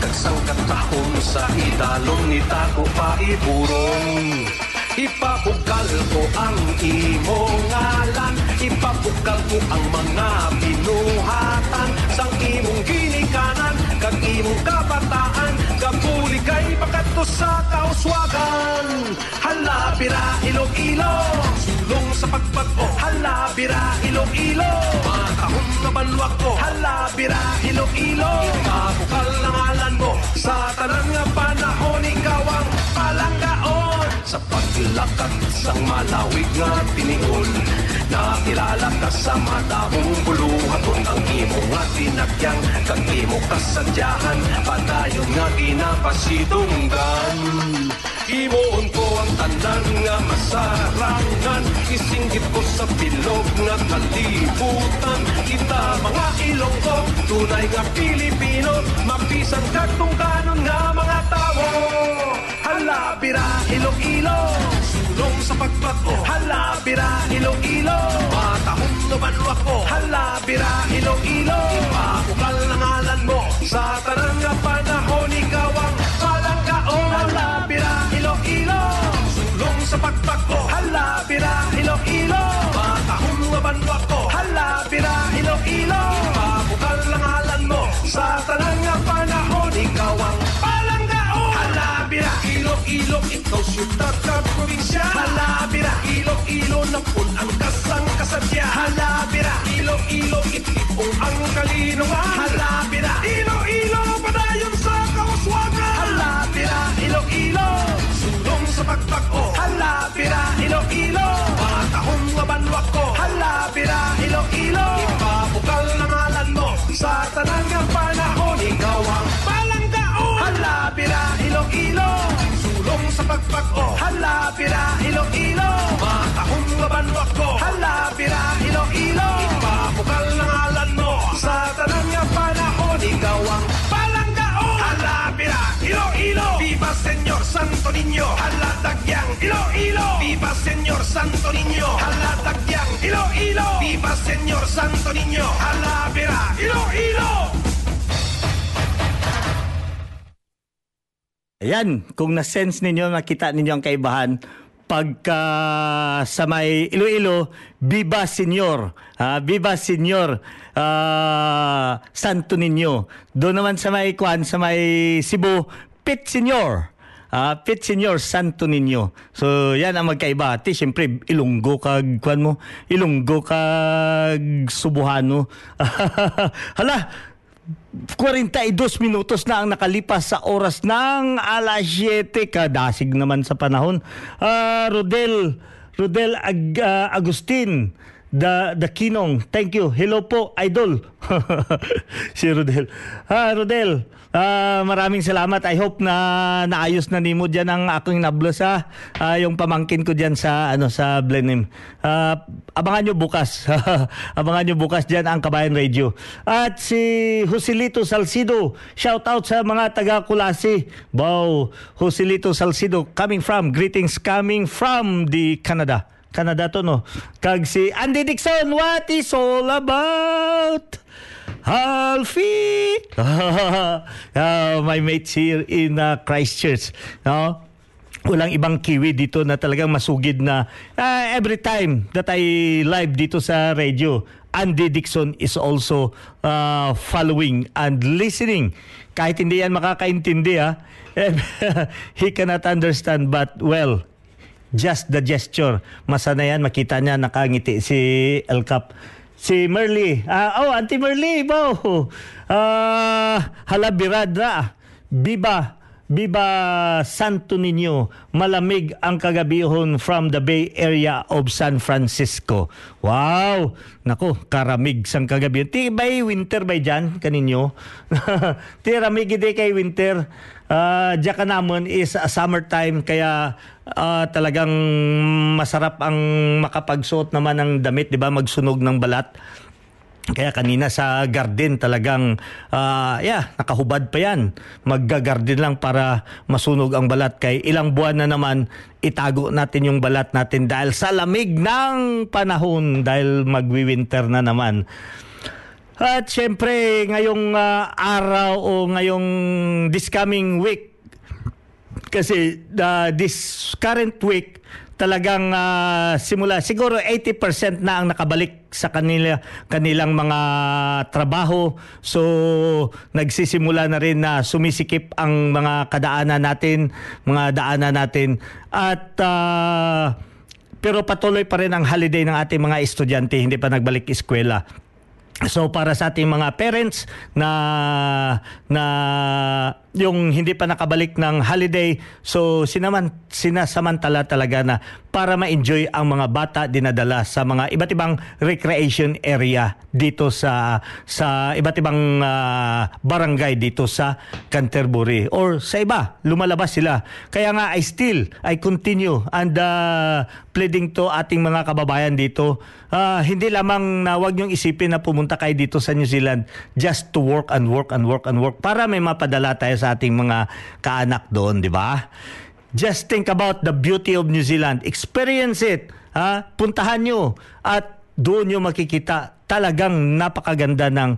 Kag 0.00 0.14
sang 0.16 0.40
katahon 0.48 1.12
sa 1.20 1.44
idalon 1.60 2.32
ni 2.32 2.40
Tago 2.48 2.88
pa 2.96 3.20
iburong. 3.20 4.48
Ipabukal 4.96 5.88
ko 6.08 6.24
ang 6.40 6.56
imong 6.80 7.60
ngalan 7.68 8.34
Ipabukal 8.64 9.40
ko 9.52 9.60
ang 9.68 9.84
mga 9.92 10.28
binuhatan. 10.56 11.90
Sang 12.16 12.34
imong 12.40 12.80
ginikanan 12.88 13.76
Kag 14.00 14.16
imong 14.24 14.60
kabataan 14.64 15.52
Gapuli 15.84 16.40
kay 16.48 16.72
pakato 16.80 17.28
sa 17.28 17.60
kauswagan. 17.68 18.88
Halabira 19.44 20.40
Iloilo 20.48 21.12
Sulong 21.60 21.69
sa 22.20 22.28
pagbago 22.28 22.84
Halabira 23.00 23.96
Iloilo. 24.04 24.68
Makahon 25.08 25.68
na 25.80 25.88
banwag 25.88 26.36
ko. 26.36 26.52
Halabira 26.60 27.40
Iloilo. 27.64 28.28
Ipabukal 28.44 29.30
ang 29.40 29.56
ngalan 29.56 29.94
mo. 29.96 30.12
Sa 30.36 30.68
tanan 30.76 31.08
nga 31.16 31.24
panahon 31.32 32.04
Ikaw 32.04 32.44
ang 32.44 32.68
palanggaon 32.92 34.08
Sa 34.24 34.36
paglakad 34.52 35.32
sang 35.48 35.80
malawig 35.88 36.48
nga 36.56 36.84
tinigon 36.92 37.48
Nakilala 38.12 38.88
ka 39.00 39.08
sa 39.12 39.36
madamong 39.36 40.16
buluhaton 40.24 41.00
Ang 41.04 41.24
imo 41.28 41.60
nga 41.72 41.82
tinakyang 41.96 42.60
Kag 42.84 43.04
imo 43.04 43.36
kasadyahan. 43.48 44.40
Padayon 44.64 45.28
nga 45.32 45.46
ginapasidunggan 45.56 47.36
Imoon 48.30 48.86
ko 48.94 49.04
ang 49.18 49.32
tanan 49.42 49.82
nga 50.06 50.16
masarangan 50.22 51.64
Isinggit 51.90 52.46
ko 52.54 52.62
sa 52.62 52.86
bilog 52.94 53.46
nga 53.66 53.74
kalibutan. 53.90 55.20
Kita 55.42 55.98
mga 55.98 56.26
Ilonggo, 56.46 56.98
tunay 57.26 57.66
nga 57.66 57.82
Pilipino. 57.90 58.86
Mapisan 59.02 59.64
kagtong 59.74 60.14
kanon 60.14 60.62
nga 60.62 60.94
mga 60.94 61.18
tao. 61.26 61.66
Halabira, 62.62 63.42
Iloilo. 63.74 64.38
Sulong 64.86 65.36
sa 65.42 65.54
pagbato 65.58 66.14
Halabira, 66.22 67.26
Iloilo. 67.34 67.98
Matahong 68.30 68.98
naman 69.10 69.34
ako. 69.34 69.74
Halabira, 69.90 70.72
Iloilo. 70.94 71.60
Ipakukal 71.74 72.56
na 72.70 72.76
ngalan 72.78 73.20
mo 73.26 73.40
Sa 73.66 73.98
tanang 74.06 74.38
nga 74.38 74.54
panahon 74.62 75.19
Sa 79.90 79.98
pagbato 79.98 80.54
Halabira, 80.70 81.66
Iloilo. 81.74 82.44
Matahong 82.70 83.42
naman 83.50 83.74
ako. 83.82 84.30
Halabira, 84.30 85.14
Iloilo. 85.34 86.02
Ipakukal 86.30 87.00
na 87.10 87.18
ngalan 87.18 87.62
mo. 87.66 87.82
Sa 88.06 88.38
tanang 88.46 88.78
nga 88.86 88.94
panahon 89.02 89.74
Ikaw 89.74 90.14
ang 90.14 90.38
palangkaon 90.62 91.54
Halabira, 91.58 92.30
Ilo-ilo, 92.46 93.18
ikaw 93.34 93.62
syudad 93.66 94.14
ka 94.22 94.38
probinsya. 94.54 95.02
Halabira, 95.10 95.90
Ilo-ilo, 96.06 96.86
napun 96.94 97.26
ang 97.34 97.50
kasang 97.58 98.06
kasadya 98.14 98.70
Halabira, 98.70 99.54
Ilo-ilo, 99.74 100.38
itipong 100.54 101.14
ang 101.18 101.38
kalinungan. 101.50 102.34
Halabira, 102.38 103.14
Ilo-ilo, 103.26 104.02
padayon 104.22 104.49
sa 108.80 108.96
pagbago 108.96 109.42
Halabira, 109.60 110.42
Ilo-ilo, 110.64 111.28
matahong 111.60 112.24
nga 112.32 112.82
ko. 112.88 113.04
Halabira, 113.12 114.00
Ilo-ilo, 114.24 114.86
ipabukal 115.04 115.86
na 116.00 116.06
ngalan 116.08 116.48
mo 116.56 116.68
Sa 116.96 117.28
tanang 117.36 117.66
nga 117.68 117.82
panahon, 117.92 118.56
ikaw 118.56 119.00
ang 119.04 119.28
palanggaon 119.44 120.36
Halabira, 120.40 121.22
Iloilo. 121.44 122.10
Sulong 122.56 123.04
sa 123.12 123.22
pagbago 123.28 123.84
Halabira, 124.00 124.84
Iloilo. 125.04 125.70
Matahong 126.00 126.68
nga 126.80 127.24
ko. 127.36 127.48
Halabira, 127.60 127.99
Halatagyang 138.80 139.36
Iloilo 139.44 140.08
Viva 140.24 140.52
Señor 140.56 141.04
Santo 141.04 141.52
Niño 141.52 141.84
Halatagyang 141.84 142.92
Iloilo 143.04 143.68
Viva 143.76 144.16
Señor 144.16 144.64
Santo 144.64 145.12
Niño 145.12 145.44
Halabira, 145.44 146.56
Iloilo 146.56 147.32
Ayan, 151.60 152.08
kung 152.16 152.32
na-sense 152.32 152.80
ninyo, 152.80 153.12
nakita 153.12 153.52
ninyo 153.52 153.76
ang 153.76 153.84
kaibahan, 153.84 154.40
pagka 154.88 155.42
sa 156.24 156.48
may 156.48 156.88
Iloilo, 156.88 157.52
Viva 157.84 158.24
Senyor. 158.24 158.96
Ah, 159.20 159.44
Viva 159.44 159.76
Senyor 159.76 160.40
ah, 160.72 162.00
Santo 162.16 162.56
Niño. 162.56 163.12
Doon 163.36 163.60
naman 163.60 163.76
sa 163.76 163.92
may 163.92 164.16
Kwan, 164.16 164.40
sa 164.40 164.56
may 164.56 165.20
Cebu, 165.20 165.68
Pit 166.00 166.24
Senyor. 166.24 166.89
Ah, 167.30 167.62
Pit 167.62 167.86
Senyor 167.86 168.18
Santo 168.18 168.66
Niño. 168.66 169.14
So, 169.30 169.78
yan 169.78 169.94
ang 169.94 170.10
magkaiba. 170.10 170.58
Ti, 170.58 170.74
siyempre, 170.74 171.22
Ilonggo 171.30 171.78
kag, 171.78 172.18
kwan 172.18 172.42
mo, 172.42 172.52
Ilonggo 172.90 173.38
kag 173.46 174.66
Subuhano. 174.66 175.46
Hala, 176.78 176.98
42 178.18 178.98
minutos 178.98 179.46
na 179.46 179.62
ang 179.62 179.70
nakalipas 179.70 180.34
sa 180.34 180.42
oras 180.42 180.82
ng 180.82 181.38
alas 181.38 181.86
7. 181.86 182.50
Kadasig 182.50 183.14
naman 183.14 183.46
sa 183.46 183.54
panahon. 183.54 184.02
Ah, 184.42 184.90
Rodel, 184.90 185.54
Rodel 185.94 186.34
Ag- 186.34 186.82
ah, 186.82 187.14
Agustin, 187.14 187.94
the, 188.30 188.78
the 188.78 188.88
Kinong. 188.88 189.42
Thank 189.50 189.74
you. 189.74 189.90
Hello 189.90 190.22
po, 190.22 190.54
idol. 190.58 191.02
si 192.38 192.50
Rodel. 192.50 192.86
Ah, 193.26 193.52
Rodel, 193.54 194.06
ah, 194.30 194.82
maraming 194.86 195.22
salamat. 195.22 195.62
I 195.66 195.76
hope 195.76 195.98
na 195.98 196.64
naayos 196.66 197.10
na 197.10 197.18
nimo 197.18 197.50
diyan 197.50 197.68
ang 197.68 197.84
aking 197.90 198.22
nablos 198.22 198.62
ha. 198.62 198.88
Ah, 199.18 199.36
yung 199.36 199.58
pamangkin 199.58 200.06
ko 200.06 200.14
diyan 200.14 200.38
sa 200.38 200.72
ano 200.74 200.88
sa 200.88 201.20
Blenheim. 201.20 201.66
Ah, 202.00 202.46
abangan 202.74 203.10
nyo 203.10 203.14
bukas. 203.18 203.66
abangan 204.38 204.62
nyo 204.64 204.76
bukas 204.78 205.04
diyan 205.10 205.26
ang 205.26 205.42
Kabayan 205.42 205.74
Radio. 205.74 206.14
At 206.46 206.78
si 206.78 207.42
Joselito 207.46 208.06
Salcido, 208.06 208.78
shout 208.94 209.26
out 209.26 209.44
sa 209.44 209.66
mga 209.66 209.92
taga 209.92 210.22
Kulasi. 210.24 210.88
Wow, 211.12 211.74
Joselito 211.98 212.54
Salcido 212.54 213.10
coming 213.12 213.42
from 213.42 213.74
greetings 213.74 214.16
coming 214.16 214.64
from 214.64 215.28
the 215.28 215.58
Canada. 215.60 216.19
Canada 216.30 216.70
to 216.70 216.80
no. 216.82 217.02
Kag 217.42 217.66
si 217.66 217.90
Andy 217.90 218.22
Dixon, 218.22 218.70
what 218.70 219.10
is 219.10 219.34
all 219.34 219.66
about? 219.70 220.98
Alfie! 221.66 222.96
Ah, 224.30 224.80
my 224.80 225.02
mates 225.02 225.34
here 225.34 225.66
in 225.66 225.98
uh, 225.98 226.22
Christchurch. 226.22 226.94
No? 227.26 227.66
Walang 228.24 228.52
ibang 228.52 228.76
kiwi 228.78 229.16
dito 229.16 229.42
na 229.42 229.56
talagang 229.56 229.90
masugid 229.90 230.38
na 230.40 230.68
ah, 230.94 231.34
every 231.34 231.58
time 231.58 232.06
that 232.12 232.28
I 232.30 232.40
live 232.86 233.16
dito 233.16 233.42
sa 233.42 233.72
radio, 233.74 234.24
Andy 234.54 234.90
Dixon 234.90 235.34
is 235.38 235.56
also 235.56 236.12
uh, 236.42 236.94
following 236.94 237.70
and 237.78 238.02
listening. 238.18 238.74
Kahit 239.14 239.42
hindi 239.42 239.62
yan 239.62 239.74
makakaintindi 239.74 240.54
ha. 240.58 240.78
He 242.20 242.30
cannot 242.30 242.64
understand 242.66 243.34
but 243.34 243.58
well, 243.58 244.06
just 244.74 245.10
the 245.10 245.22
gesture. 245.22 245.82
Masana 246.06 246.46
yan, 246.46 246.62
makita 246.62 246.98
niya 247.02 247.18
nakangiti 247.18 247.82
si 247.82 247.98
El 248.46 248.62
Cap. 248.66 248.94
Si 249.40 249.66
Merly. 249.66 250.20
Ah, 250.28 250.64
oh, 250.64 250.70
Auntie 250.76 251.00
Merly, 251.00 251.48
bo. 251.48 252.08
Ah, 252.50 253.54
halabirada. 253.64 254.76
Biba. 255.08 255.80
Viva 256.10 256.98
Santo 257.06 257.54
Niño, 257.54 258.10
malamig 258.34 258.90
ang 258.98 259.22
kagabihon 259.22 259.94
from 260.02 260.34
the 260.34 260.42
Bay 260.42 260.74
Area 260.74 261.22
of 261.30 261.54
San 261.54 261.78
Francisco. 261.78 262.66
Wow! 262.98 263.78
Nako, 264.02 264.34
karamig 264.50 265.06
sang 265.06 265.30
kagabi. 265.30 265.70
Ti 265.70 265.94
bay 265.94 266.18
winter 266.26 266.66
bay 266.66 266.82
dyan 266.82 267.22
kaninyo. 267.22 267.70
Ti 268.82 268.90
ramig 268.98 269.30
ide 269.30 269.54
kay 269.54 269.70
winter. 269.70 270.26
Uh, 270.66 271.14
diya 271.14 271.30
ka 271.30 271.46
namon 271.46 271.86
is 271.86 272.18
a 272.18 272.26
summertime 272.26 273.06
kaya 273.06 273.54
ah, 273.96 274.26
talagang 274.30 274.70
masarap 275.56 275.98
ang 276.02 276.16
makapagsuot 276.62 277.34
naman 277.34 277.58
ng 277.58 277.70
damit, 277.82 278.10
'di 278.10 278.18
ba? 278.20 278.30
Magsunog 278.30 278.78
ng 278.82 278.98
balat. 279.00 279.34
Kaya 280.30 280.54
kanina 280.54 280.86
sa 280.92 281.26
garden 281.26 281.80
talagang 281.80 282.38
ah, 282.70 283.18
yeah, 283.24 283.50
nakahubad 283.58 284.12
pa 284.14 284.18
yan. 284.20 284.54
Magga-garden 284.86 285.58
lang 285.58 285.74
para 285.80 286.22
masunog 286.46 286.94
ang 286.94 287.10
balat 287.10 287.40
kay 287.42 287.58
ilang 287.66 287.96
buwan 287.96 288.22
na 288.22 288.26
naman 288.30 288.70
itago 289.00 289.48
natin 289.48 289.88
yung 289.88 289.98
balat 289.98 290.30
natin 290.36 290.68
dahil 290.68 290.92
sa 290.92 291.10
lamig 291.10 291.56
ng 291.56 292.28
panahon 292.28 293.02
dahil 293.02 293.48
magwi-winter 293.48 294.28
na 294.30 294.44
naman. 294.44 294.86
At 296.00 296.30
syempre 296.32 297.04
ngayong 297.10 297.56
ah, 297.56 297.90
araw 297.96 298.54
o 298.60 298.72
ngayong 298.92 299.26
this 299.90 300.12
coming 300.12 300.62
week 300.62 300.89
kasi 302.10 302.58
uh, 302.76 303.14
this 303.14 303.70
current 303.78 304.18
week 304.26 304.60
talagang 305.00 305.48
ah, 305.56 306.20
simula 306.20 306.60
siguro 306.60 307.00
80% 307.00 307.80
na 307.80 308.04
ang 308.04 308.12
nakabalik 308.12 308.68
sa 308.68 308.92
kanila 308.92 309.40
kanilang 309.72 310.12
mga 310.12 310.38
trabaho. 311.08 311.72
So 312.04 312.92
nagsisimula 313.16 313.88
na 313.88 313.96
rin 313.96 314.20
na 314.20 314.44
sumisikip 314.44 315.16
ang 315.16 315.56
mga 315.56 315.88
kadaanan 315.88 316.44
natin 316.44 316.92
mga 317.24 317.56
daanan 317.56 317.96
natin. 317.96 318.28
At 318.68 319.16
ah, 319.24 320.20
pero 320.84 321.00
patuloy 321.08 321.48
pa 321.48 321.64
rin 321.64 321.72
ang 321.72 321.88
holiday 321.88 322.28
ng 322.28 322.36
ating 322.36 322.60
mga 322.60 322.84
estudyante 322.84 323.40
hindi 323.40 323.56
pa 323.56 323.72
nagbalik 323.72 324.04
eskwela. 324.12 324.68
So 325.48 325.72
para 325.72 325.96
sa 325.96 326.12
ating 326.12 326.28
mga 326.28 326.60
parents 326.60 327.08
na 327.32 327.48
na 328.68 328.84
yung 329.90 330.30
hindi 330.30 330.54
pa 330.54 330.70
nakabalik 330.70 331.18
ng 331.18 331.42
holiday, 331.42 331.98
so 332.22 332.62
sinaman 332.62 333.10
sinasamantala 333.26 334.22
talaga 334.26 334.62
na 334.62 334.76
para 335.10 335.34
ma-enjoy 335.34 335.90
ang 335.90 336.14
mga 336.14 336.26
bata 336.30 336.60
dinadala 336.70 337.26
sa 337.26 337.42
mga 337.42 337.74
iba't 337.74 337.90
ibang 337.90 338.14
recreation 338.38 339.18
area 339.26 339.74
dito 339.90 340.30
sa 340.30 340.78
sa 341.02 341.50
iba't 341.58 341.76
ibang 341.82 342.22
ah, 342.22 342.94
barangay 343.02 343.58
dito 343.58 343.90
sa 343.90 344.14
Canterbury 344.46 345.26
or 345.34 345.58
sa 345.58 345.82
iba 345.82 346.22
lumalabas 346.22 346.78
sila. 346.78 347.02
Kaya 347.34 347.50
nga 347.50 347.74
I 347.74 347.82
still 347.82 348.30
I 348.46 348.62
continue 348.62 349.26
and 349.34 349.58
uh, 349.58 350.30
pleading 350.54 350.94
to 350.94 351.10
ating 351.10 351.42
mga 351.42 351.66
kababayan 351.66 352.14
dito 352.14 352.62
ah, 352.94 353.22
hindi 353.26 353.50
lamang 353.50 354.06
na 354.06 354.18
wag 354.18 354.38
niyong 354.38 354.54
isipin 354.54 354.94
na 354.94 355.02
pumunta 355.02 355.34
kayo 355.34 355.54
dito 355.58 355.82
sa 355.82 355.90
New 355.94 356.06
Zealand 356.06 356.46
just 356.78 357.10
to 357.10 357.18
work 357.18 357.50
and 357.50 357.66
work 357.66 357.90
and 357.90 358.06
work 358.06 358.30
and 358.30 358.38
work 358.38 358.62
para 358.62 358.86
may 358.86 359.02
mapadala 359.02 359.58
tayo 359.58 359.74
sa 359.80 359.96
ating 359.96 360.12
mga 360.12 360.44
kaanak 360.84 361.24
doon, 361.32 361.64
di 361.64 361.72
ba? 361.72 362.12
Just 362.76 363.08
think 363.08 363.26
about 363.32 363.64
the 363.64 363.72
beauty 363.72 364.14
of 364.14 364.28
New 364.28 364.44
Zealand. 364.44 364.84
Experience 364.84 365.64
it. 365.64 365.90
Ha? 366.12 366.44
Puntahan 366.54 367.02
nyo 367.02 367.34
at 367.64 367.98
doon 368.20 368.52
nyo 368.52 368.58
makikita 368.60 369.40
talagang 369.48 370.20
napakaganda 370.20 370.92
ng 370.92 371.16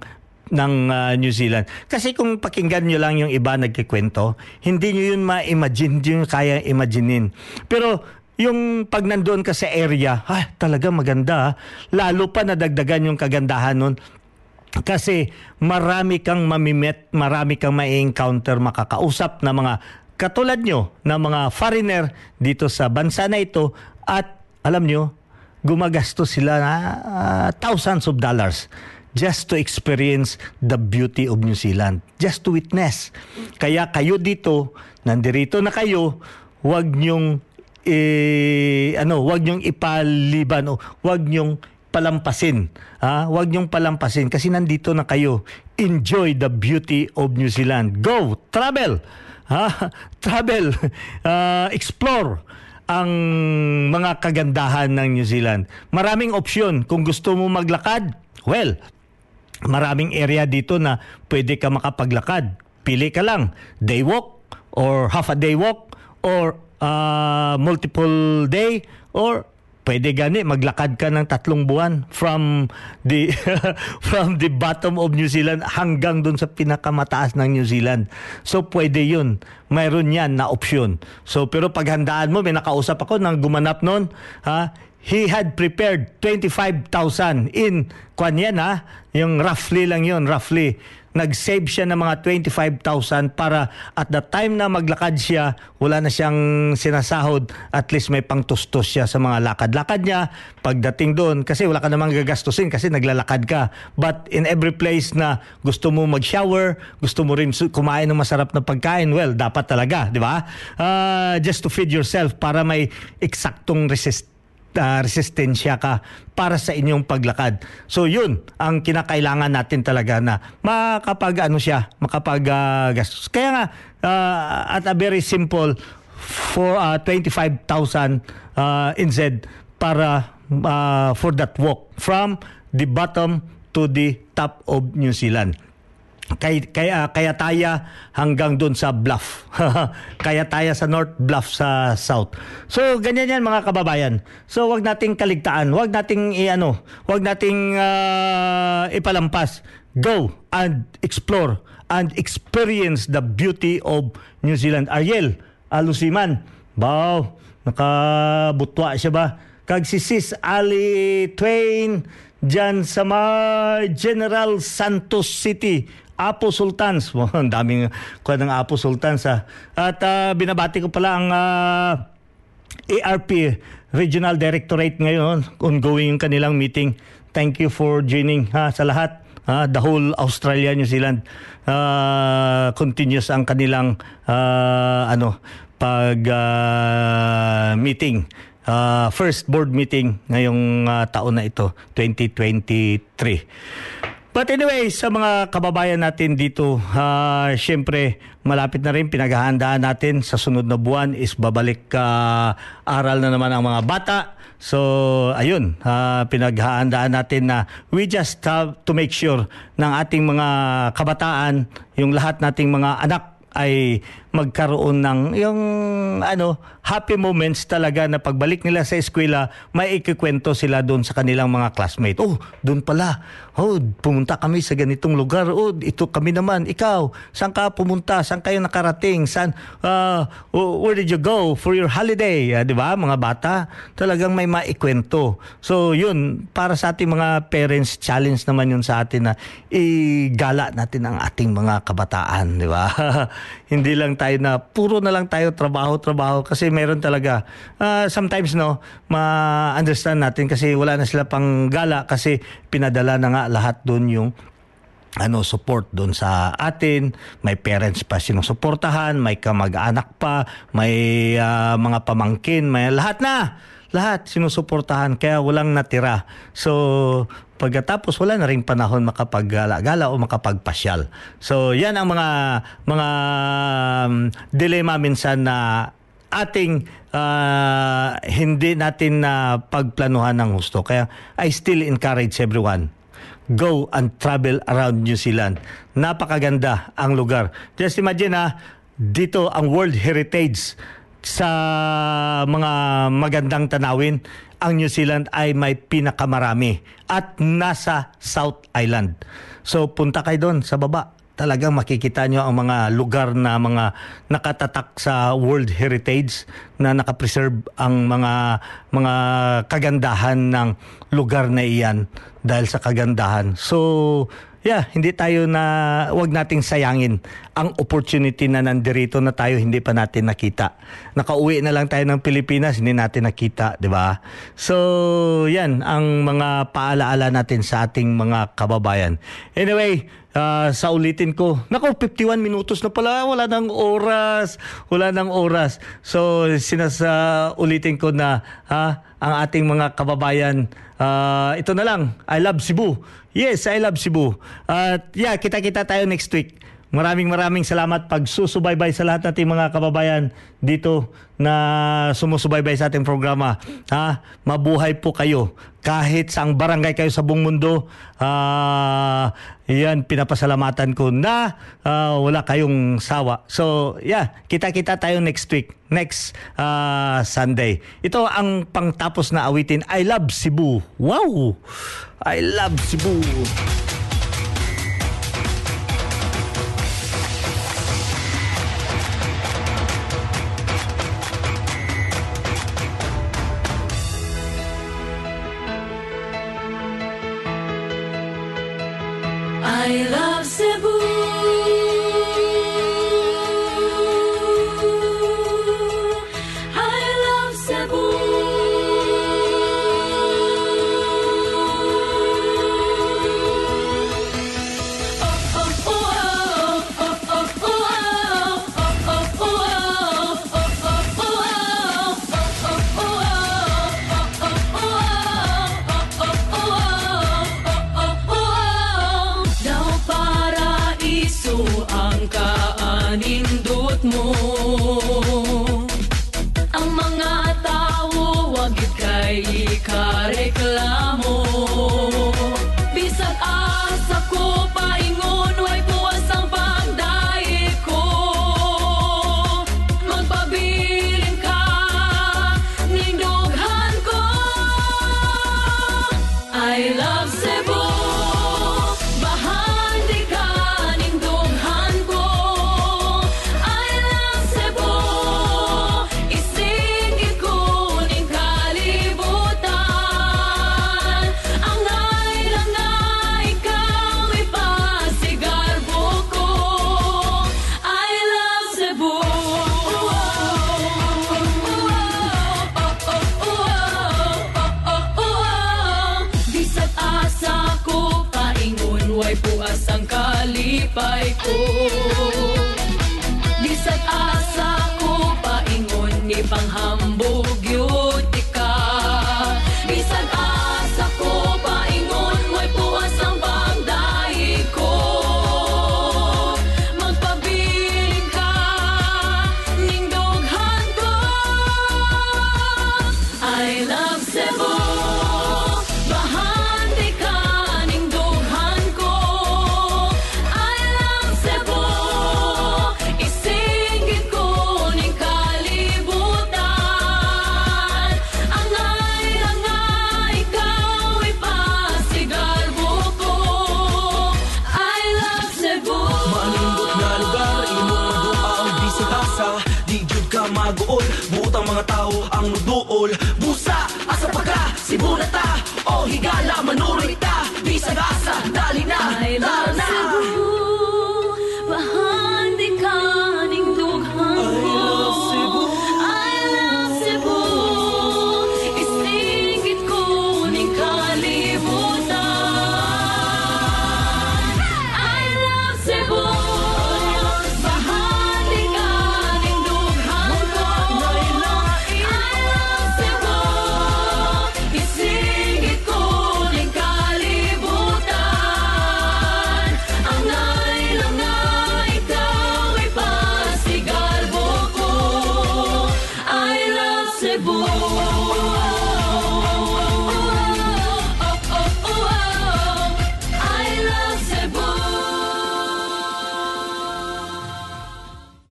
ng 0.52 0.72
ah, 0.92 1.12
New 1.16 1.32
Zealand. 1.32 1.64
Kasi 1.88 2.12
kung 2.12 2.36
pakinggan 2.38 2.84
nyo 2.84 2.98
lang 3.00 3.16
yung 3.16 3.32
iba 3.32 3.56
nagkikwento, 3.56 4.36
hindi 4.62 4.92
nyo 4.92 5.04
yun 5.16 5.22
ma-imagine, 5.24 5.98
hindi 5.98 6.10
nyo 6.12 6.28
kaya 6.28 6.60
imaginein. 6.60 7.32
Pero 7.66 8.04
yung 8.36 8.88
pag 8.88 9.04
nandoon 9.04 9.44
ka 9.44 9.56
sa 9.56 9.68
area, 9.68 10.24
ay 10.28 10.56
talaga 10.60 10.92
maganda. 10.92 11.34
ah. 11.36 11.52
Lalo 11.92 12.28
pa 12.32 12.44
nadagdagan 12.44 13.08
yung 13.12 13.18
kagandahan 13.18 13.76
nun. 13.76 13.94
Kasi 14.80 15.28
marami 15.60 16.24
kang 16.24 16.48
mamimit, 16.48 17.12
marami 17.12 17.60
kang 17.60 17.76
ma-encounter, 17.76 18.56
makakausap 18.56 19.44
na 19.44 19.52
mga 19.52 19.84
katulad 20.16 20.64
nyo, 20.64 20.88
na 21.04 21.20
mga 21.20 21.52
foreigner 21.52 22.16
dito 22.40 22.72
sa 22.72 22.88
bansa 22.88 23.28
na 23.28 23.36
ito 23.36 23.76
at 24.08 24.40
alam 24.64 24.88
nyo, 24.88 25.12
gumagastos 25.60 26.40
sila 26.40 26.56
na 26.56 26.72
ah, 27.04 27.48
thousands 27.52 28.08
of 28.08 28.16
dollars 28.16 28.66
just 29.12 29.52
to 29.52 29.60
experience 29.60 30.40
the 30.64 30.80
beauty 30.80 31.28
of 31.28 31.44
New 31.44 31.52
Zealand, 31.52 32.00
just 32.16 32.48
to 32.48 32.56
witness. 32.56 33.12
Kaya 33.60 33.92
kayo 33.92 34.16
dito, 34.16 34.72
nandirito 35.04 35.60
na 35.60 35.68
kayo, 35.68 36.16
wag 36.64 36.96
nyong 36.96 37.44
eh, 37.84 38.94
ano, 38.96 39.26
wag 39.26 39.42
nyong 39.42 39.62
ipaliban 39.66 40.70
o 40.70 40.78
wag 41.02 41.26
nyong 41.26 41.58
palampasin. 41.92 42.72
Ha? 43.04 43.28
Huwag 43.28 43.52
niyong 43.52 43.68
palampasin 43.68 44.32
kasi 44.32 44.48
nandito 44.48 44.96
na 44.96 45.04
kayo. 45.04 45.44
Enjoy 45.76 46.32
the 46.32 46.48
beauty 46.48 47.06
of 47.14 47.36
New 47.36 47.52
Zealand. 47.52 48.00
Go! 48.00 48.40
Travel! 48.48 49.04
Ha? 49.52 49.92
Travel! 50.24 50.72
Ah, 51.22 51.70
explore 51.70 52.42
ang 52.90 53.10
mga 53.94 54.18
kagandahan 54.18 54.90
ng 54.90 55.20
New 55.20 55.26
Zealand. 55.28 55.70
Maraming 55.94 56.34
opsyon. 56.34 56.82
Kung 56.82 57.06
gusto 57.06 57.38
mo 57.38 57.46
maglakad, 57.46 58.18
well, 58.48 58.74
maraming 59.62 60.12
area 60.16 60.48
dito 60.48 60.82
na 60.82 60.98
pwede 61.30 61.56
ka 61.62 61.70
makapaglakad. 61.70 62.58
Pili 62.82 63.14
ka 63.14 63.22
lang. 63.22 63.54
Day 63.78 64.02
walk 64.02 64.42
or 64.74 65.06
half 65.14 65.30
a 65.30 65.38
day 65.38 65.54
walk 65.54 65.94
or 66.26 66.58
uh, 66.82 67.54
multiple 67.62 68.50
day 68.50 68.82
or 69.14 69.46
pwede 69.82 70.14
gani 70.14 70.46
maglakad 70.46 70.94
ka 70.94 71.10
ng 71.10 71.26
tatlong 71.26 71.66
buwan 71.66 72.06
from 72.10 72.70
the 73.02 73.34
from 74.08 74.38
the 74.38 74.46
bottom 74.46 74.98
of 74.98 75.14
New 75.14 75.26
Zealand 75.26 75.66
hanggang 75.66 76.22
dun 76.22 76.38
sa 76.38 76.46
pinakamataas 76.46 77.34
ng 77.34 77.58
New 77.58 77.66
Zealand. 77.66 78.06
So 78.46 78.62
pwede 78.70 79.02
yun. 79.02 79.42
Mayroon 79.72 80.14
yan 80.14 80.38
na 80.38 80.46
opsyon. 80.52 81.02
So 81.26 81.50
pero 81.50 81.74
paghandaan 81.74 82.30
mo, 82.30 82.44
may 82.44 82.54
nakausap 82.54 83.02
ako 83.02 83.18
nang 83.18 83.42
gumanap 83.42 83.82
noon, 83.82 84.12
ha? 84.46 84.70
He 85.02 85.26
had 85.26 85.58
prepared 85.58 86.14
25,000 86.22 87.50
in 87.58 87.90
kwan 88.14 88.38
yan 88.38 88.62
ha, 88.62 88.86
yung 89.10 89.42
roughly 89.42 89.82
lang 89.82 90.06
yun, 90.06 90.30
roughly 90.30 90.78
nag-save 91.12 91.68
siya 91.68 91.84
ng 91.88 91.98
mga 92.00 92.24
25,000 92.24 93.36
para 93.36 93.68
at 93.92 94.08
the 94.08 94.24
time 94.32 94.56
na 94.56 94.66
maglakad 94.68 95.20
siya, 95.20 95.56
wala 95.76 96.00
na 96.00 96.08
siyang 96.08 96.72
sinasahod, 96.72 97.52
at 97.70 97.92
least 97.92 98.08
may 98.08 98.24
pangtustos 98.24 98.88
siya 98.88 99.04
sa 99.04 99.20
mga 99.20 99.44
lakad-lakad 99.44 100.00
niya. 100.02 100.32
Pagdating 100.64 101.12
doon, 101.12 101.36
kasi 101.44 101.68
wala 101.68 101.84
ka 101.84 101.92
namang 101.92 102.16
gagastusin 102.16 102.72
kasi 102.72 102.88
naglalakad 102.88 103.44
ka. 103.44 103.68
But 104.00 104.26
in 104.32 104.48
every 104.48 104.72
place 104.72 105.12
na 105.12 105.44
gusto 105.60 105.92
mo 105.92 106.08
mag-shower, 106.08 106.80
gusto 107.04 107.28
mo 107.28 107.36
rin 107.36 107.52
kumain 107.52 108.08
ng 108.08 108.16
masarap 108.16 108.56
na 108.56 108.64
pagkain, 108.64 109.12
well, 109.12 109.36
dapat 109.36 109.68
talaga, 109.68 110.08
di 110.08 110.18
ba? 110.18 110.48
Ah, 110.80 111.36
just 111.44 111.60
to 111.60 111.68
feed 111.68 111.92
yourself 111.92 112.40
para 112.40 112.64
may 112.64 112.88
eksaktong 113.20 113.92
resist 113.92 114.31
uh, 114.76 115.00
resistensya 115.04 115.76
ka 115.76 116.00
para 116.32 116.56
sa 116.56 116.72
inyong 116.72 117.04
paglakad. 117.04 117.62
So 117.88 118.08
yun 118.08 118.44
ang 118.56 118.80
kinakailangan 118.84 119.52
natin 119.52 119.80
talaga 119.84 120.20
na 120.20 120.40
makapag 120.64 121.48
ano 121.48 121.58
siya, 121.60 121.88
makapag 122.00 122.42
uh, 122.48 122.88
gastos. 122.96 123.28
Kaya 123.28 123.48
nga 123.52 123.64
uh, 124.04 124.76
at 124.78 124.84
a 124.88 124.94
very 124.96 125.20
simple 125.20 125.74
for 126.52 126.78
uh, 126.78 126.98
25,000 127.02 127.66
uh, 128.54 128.92
NZ 128.94 129.44
para 129.76 130.30
uh, 130.50 131.10
for 131.18 131.34
that 131.34 131.56
walk 131.58 131.90
from 131.98 132.38
the 132.70 132.86
bottom 132.86 133.42
to 133.72 133.88
the 133.88 134.20
top 134.36 134.62
of 134.68 134.94
New 134.94 135.10
Zealand 135.16 135.56
kay 136.38 136.64
kaya 136.68 137.10
kaya 137.10 137.32
taya 137.34 137.72
hanggang 138.14 138.56
doon 138.60 138.72
sa 138.76 138.92
Bluff. 138.92 139.48
kaya 140.24 140.46
taya 140.46 140.72
sa 140.72 140.86
North 140.86 141.16
Bluff 141.18 141.50
sa 141.50 141.98
South. 141.98 142.36
So 142.68 143.00
ganyan 143.00 143.28
yan 143.28 143.42
mga 143.44 143.68
kababayan. 143.68 144.24
So 144.46 144.68
wag 144.70 144.84
nating 144.84 145.18
kaligtaan, 145.18 145.72
wag 145.72 145.90
nating 145.90 146.36
iano, 146.36 146.84
wag 147.08 147.24
nating 147.24 147.76
ah, 147.76 148.88
ipalampas. 148.92 149.64
Go 149.92 150.32
and 150.56 150.88
explore 151.04 151.60
and 151.92 152.16
experience 152.16 153.04
the 153.04 153.20
beauty 153.20 153.76
of 153.84 154.16
New 154.40 154.56
Zealand. 154.56 154.88
Ariel, 154.88 155.36
Alusiman. 155.68 156.40
Wow, 156.80 157.36
nakabutwa 157.68 158.96
siya 158.96 159.12
ba? 159.12 159.36
Kag 159.68 159.84
si 159.84 160.00
Sis 160.00 160.32
Ali 160.40 161.28
Twain 161.36 162.08
dyan 162.42 162.82
sa 162.82 163.06
may 163.06 163.92
General 163.94 164.58
Santos 164.58 165.30
City. 165.30 165.86
Apo 166.28 166.54
Sultans. 166.54 167.10
Wow, 167.16 167.32
ang 167.34 167.50
daming 167.50 167.90
kuha 168.22 168.38
ng 168.38 168.52
Apo 168.52 168.78
Sultans. 168.78 169.26
Ha. 169.26 169.46
At 169.74 169.98
uh, 170.02 170.30
binabati 170.38 170.82
ko 170.82 170.88
pala 170.92 171.10
ang 171.18 171.26
ah, 171.32 171.92
uh, 172.90 173.06
ARP 173.06 173.58
Regional 173.92 174.38
Directorate 174.38 175.02
ngayon. 175.02 175.44
Ongoing 175.58 176.14
yung 176.14 176.20
kanilang 176.20 176.54
meeting. 176.56 176.94
Thank 177.32 177.60
you 177.60 177.72
for 177.72 178.04
joining 178.04 178.52
ha, 178.52 178.70
sa 178.70 178.84
lahat. 178.84 179.24
Uh, 179.42 179.66
the 179.66 179.82
whole 179.82 180.14
Australia, 180.22 180.70
New 180.70 180.86
Zealand, 180.86 181.26
uh, 181.66 182.70
continuous 182.78 183.26
ang 183.26 183.42
kanilang 183.42 183.98
uh, 184.30 185.10
ano, 185.10 185.42
pag 185.82 186.22
uh, 186.22 187.74
meeting 187.74 188.30
uh, 188.66 189.10
first 189.10 189.50
board 189.50 189.74
meeting 189.74 190.18
ngayong 190.30 190.86
uh, 190.86 191.04
taon 191.10 191.34
na 191.38 191.46
ito 191.46 191.72
2023 191.98 194.11
But 194.32 194.48
anyway, 194.48 194.88
sa 194.88 195.12
mga 195.12 195.52
kababayan 195.52 196.00
natin 196.00 196.40
dito, 196.40 196.80
uh, 196.80 197.52
syempre 197.52 198.16
malapit 198.40 198.80
na 198.80 198.96
rin 198.96 199.12
pinaghahandaan 199.12 199.84
natin 199.84 200.24
sa 200.24 200.40
sunod 200.40 200.64
na 200.64 200.80
buwan 200.80 201.12
is 201.12 201.36
babalik 201.36 201.92
uh, 201.92 202.56
aral 202.88 203.20
na 203.20 203.28
naman 203.28 203.52
ang 203.52 203.60
mga 203.60 203.84
bata. 203.84 204.18
So 204.56 204.80
ayun, 205.36 205.76
uh, 205.84 206.24
pinaghahandaan 206.32 207.12
natin 207.12 207.52
na 207.52 207.68
we 207.92 208.08
just 208.08 208.40
have 208.48 208.80
to 208.88 208.96
make 208.96 209.12
sure 209.12 209.44
ng 209.76 209.92
ating 210.00 210.24
mga 210.24 210.48
kabataan, 210.96 211.68
yung 212.00 212.16
lahat 212.16 212.40
nating 212.40 212.72
mga 212.72 213.04
anak 213.04 213.32
ay 213.52 214.00
magkaroon 214.32 215.04
ng 215.04 215.20
yung 215.36 215.60
ano 216.24 216.56
happy 216.80 217.20
moments 217.20 217.68
talaga 217.68 218.08
na 218.08 218.16
pagbalik 218.16 218.64
nila 218.64 218.80
sa 218.82 218.96
eskwela 218.96 219.52
may 219.76 220.00
ikikwento 220.00 220.56
sila 220.56 220.80
doon 220.80 221.04
sa 221.04 221.12
kanilang 221.12 221.52
mga 221.52 221.76
classmate. 221.76 222.16
Oh, 222.18 222.40
doon 222.64 222.80
pala 222.80 223.20
oh, 223.60 223.76
pumunta 224.00 224.40
kami 224.40 224.64
sa 224.64 224.72
ganitong 224.72 225.12
lugar, 225.12 225.52
oh, 225.52 225.76
ito 225.76 226.08
kami 226.08 226.32
naman, 226.32 226.64
ikaw, 226.64 227.12
saan 227.36 227.52
ka 227.52 227.68
pumunta, 227.76 228.24
saan 228.24 228.40
kayo 228.40 228.56
nakarating, 228.64 229.28
saan, 229.28 229.52
uh, 229.84 230.24
where 230.52 230.96
did 230.96 231.08
you 231.12 231.20
go 231.20 231.52
for 231.52 231.76
your 231.76 231.88
holiday, 231.88 232.56
uh, 232.56 232.64
di 232.64 232.72
ba, 232.72 232.96
mga 232.96 233.16
bata, 233.20 233.68
talagang 233.92 234.32
may 234.32 234.48
maikwento. 234.48 235.36
So, 235.60 235.92
yun, 235.92 236.48
para 236.56 236.80
sa 236.80 236.96
ating 236.96 237.12
mga 237.12 237.52
parents, 237.52 238.00
challenge 238.00 238.48
naman 238.48 238.72
yun 238.72 238.80
sa 238.80 239.04
atin 239.04 239.28
na 239.28 239.32
igala 239.68 240.72
natin 240.72 241.04
ang 241.04 241.20
ating 241.20 241.52
mga 241.52 241.84
kabataan, 241.84 242.56
di 242.56 242.68
ba? 242.68 242.88
Hindi 243.72 243.92
lang 243.92 244.16
tayo 244.16 244.36
na, 244.40 244.60
puro 244.60 245.04
na 245.04 245.12
lang 245.12 245.28
tayo 245.28 245.52
trabaho, 245.52 246.00
trabaho, 246.00 246.40
kasi 246.40 246.72
meron 246.72 247.04
talaga, 247.04 247.44
uh, 247.76 248.08
sometimes, 248.08 248.56
no, 248.56 248.80
ma-understand 249.12 250.24
natin 250.24 250.48
kasi 250.48 250.72
wala 250.72 250.96
na 250.96 251.04
sila 251.04 251.28
pang 251.28 251.68
gala 251.68 252.08
kasi 252.08 252.40
pinadala 252.72 253.20
na 253.20 253.28
nga 253.28 253.41
lahat 253.50 253.82
doon 253.86 254.04
yung 254.10 254.28
ano 255.20 255.44
support 255.44 255.92
doon 255.92 256.16
sa 256.16 256.56
atin. 256.56 257.12
May 257.44 257.60
parents 257.60 258.00
pa 258.06 258.16
sinusuportahan 258.16 259.20
may 259.20 259.36
kamag-anak 259.36 260.16
pa 260.16 260.48
may 260.72 261.36
uh, 261.36 261.76
mga 261.76 262.08
pamangkin 262.08 262.68
may 262.68 262.88
lahat 262.88 263.20
na! 263.20 263.60
Lahat 263.92 264.24
sinusuportahan 264.24 265.20
kaya 265.20 265.44
walang 265.44 265.76
natira. 265.76 266.24
So 266.56 267.28
pagkatapos 267.60 268.16
wala 268.24 268.40
na 268.40 268.48
ring 268.48 268.64
panahon 268.64 269.04
makapaggala-gala 269.04 270.08
o 270.08 270.16
makapagpasyal. 270.16 271.12
So 271.44 271.76
yan 271.76 272.00
ang 272.00 272.08
mga 272.08 272.28
mga 272.88 273.08
um, 274.08 274.14
dilemma 274.48 274.96
minsan 274.96 275.44
na 275.44 275.92
ating 276.32 276.88
uh, 277.12 278.16
hindi 278.24 278.72
natin 278.72 279.20
na 279.20 279.60
uh, 279.60 279.68
pagplanuhan 279.68 280.40
ng 280.40 280.56
gusto 280.56 280.80
kaya 280.80 281.12
I 281.36 281.52
still 281.52 281.84
encourage 281.84 282.40
everyone 282.40 283.01
go 283.50 283.90
and 283.90 284.14
travel 284.22 284.62
around 284.70 285.02
New 285.02 285.18
Zealand. 285.18 285.58
Napakaganda 285.98 286.94
ang 286.94 287.18
lugar. 287.18 287.50
Just 287.74 287.98
imagine 287.98 288.36
ha, 288.36 288.58
dito 288.94 289.50
ang 289.50 289.70
World 289.72 289.98
Heritage 289.98 290.78
sa 291.22 291.48
mga 292.46 292.70
magandang 293.14 293.70
tanawin, 293.70 294.22
ang 294.62 294.78
New 294.78 294.90
Zealand 294.90 295.26
ay 295.34 295.54
may 295.54 295.74
pinakamarami 295.74 296.82
at 297.10 297.38
nasa 297.42 298.14
South 298.22 298.66
Island. 298.74 299.18
So 299.62 299.90
punta 299.90 300.22
kayo 300.22 300.50
doon 300.50 300.58
sa 300.66 300.78
baba 300.78 301.21
talagang 301.42 301.74
makikita 301.74 302.30
nyo 302.30 302.46
ang 302.46 302.54
mga 302.54 302.94
lugar 302.94 303.34
na 303.34 303.58
mga 303.58 303.98
nakatatak 304.30 304.94
sa 304.94 305.34
World 305.34 305.74
Heritage 305.74 306.46
na 306.78 306.94
nakapreserve 306.94 307.66
ang 307.74 308.06
mga 308.06 308.62
mga 308.94 309.14
kagandahan 309.66 310.38
ng 310.54 310.68
lugar 311.10 311.50
na 311.50 311.66
iyan 311.66 312.06
dahil 312.46 312.70
sa 312.70 312.78
kagandahan. 312.78 313.58
So, 313.58 314.30
yeah, 314.62 314.86
hindi 314.94 315.10
tayo 315.10 315.50
na 315.50 315.62
wag 316.14 316.30
nating 316.30 316.62
sayangin 316.62 317.18
ang 317.58 317.74
opportunity 317.76 318.46
na 318.46 318.62
nandirito 318.62 319.18
na 319.18 319.34
tayo 319.34 319.58
hindi 319.58 319.82
pa 319.82 319.90
natin 319.90 320.30
nakita. 320.30 320.78
Nakauwi 321.18 321.58
na 321.58 321.74
lang 321.74 321.90
tayo 321.90 322.06
ng 322.06 322.22
Pilipinas, 322.22 322.78
hindi 322.78 322.94
natin 322.94 323.26
nakita, 323.26 323.82
'di 323.82 323.90
ba? 323.90 324.22
So, 324.54 325.50
'yan 325.50 325.82
ang 325.82 326.22
mga 326.22 326.70
paalaala 326.70 327.34
natin 327.34 327.66
sa 327.66 327.90
ating 327.90 328.14
mga 328.14 328.54
kababayan. 328.54 329.18
Anyway, 329.58 330.06
uh, 330.36 330.68
sa 330.72 330.92
ulitin 330.92 331.32
ko, 331.36 331.60
nako 331.68 331.96
51 331.96 332.40
minutos 332.40 332.80
na 332.80 332.90
pala, 332.92 333.24
wala 333.24 333.48
nang 333.48 333.68
oras, 333.68 334.56
wala 334.88 335.12
nang 335.12 335.28
oras. 335.32 335.78
So 336.04 336.48
sinasa 336.58 337.52
ulitin 337.56 337.96
ko 338.00 338.10
na 338.12 338.44
ha, 338.68 339.04
ang 339.22 339.34
ating 339.46 339.64
mga 339.68 339.94
kababayan, 339.96 340.68
uh, 341.00 341.54
ito 341.56 341.72
na 341.76 341.84
lang, 341.86 342.16
I 342.28 342.40
love 342.40 342.60
Cebu. 342.60 343.00
Yes, 343.32 343.64
I 343.64 343.80
love 343.80 343.96
Cebu. 343.96 344.36
At 344.68 345.08
uh, 345.08 345.16
yeah, 345.16 345.36
kita-kita 345.40 345.88
tayo 345.88 346.04
next 346.04 346.28
week. 346.36 346.60
Maraming 346.92 347.32
maraming 347.32 347.64
salamat 347.64 348.04
pagsusubaybay 348.04 348.92
sa 348.92 349.08
lahat 349.08 349.24
nating 349.24 349.48
mga 349.48 349.72
kababayan 349.72 350.28
dito 350.60 351.08
na 351.40 351.54
sumusubaybay 352.12 352.76
sa 352.76 352.92
ating 352.92 353.00
programa. 353.00 353.56
Ha? 353.88 354.20
Mabuhay 354.44 355.00
po 355.00 355.16
kayo 355.16 355.56
kahit 355.80 356.28
saang 356.28 356.52
barangay 356.54 356.92
kayo 356.92 357.08
sa 357.08 357.24
buong 357.24 357.48
mundo. 357.48 357.88
Uh, 358.20 359.32
yan, 359.72 360.04
pinapasalamatan 360.04 360.92
ko 360.92 361.08
na 361.08 361.56
uh, 361.80 362.20
wala 362.20 362.44
kayong 362.44 363.00
sawa. 363.00 363.40
So, 363.48 363.96
yeah, 364.04 364.36
kita-kita 364.52 365.00
tayo 365.00 365.24
next 365.24 365.48
week, 365.48 365.72
next 365.88 366.36
uh, 366.60 367.24
Sunday. 367.24 367.80
Ito 368.04 368.28
ang 368.28 368.68
pangtapos 368.68 369.32
na 369.32 369.48
awitin, 369.48 369.80
I 369.88 370.04
Love 370.04 370.28
Cebu. 370.28 370.84
Wow! 371.00 371.56
I 372.20 372.44
Love 372.44 372.76
Cebu. 372.84 373.16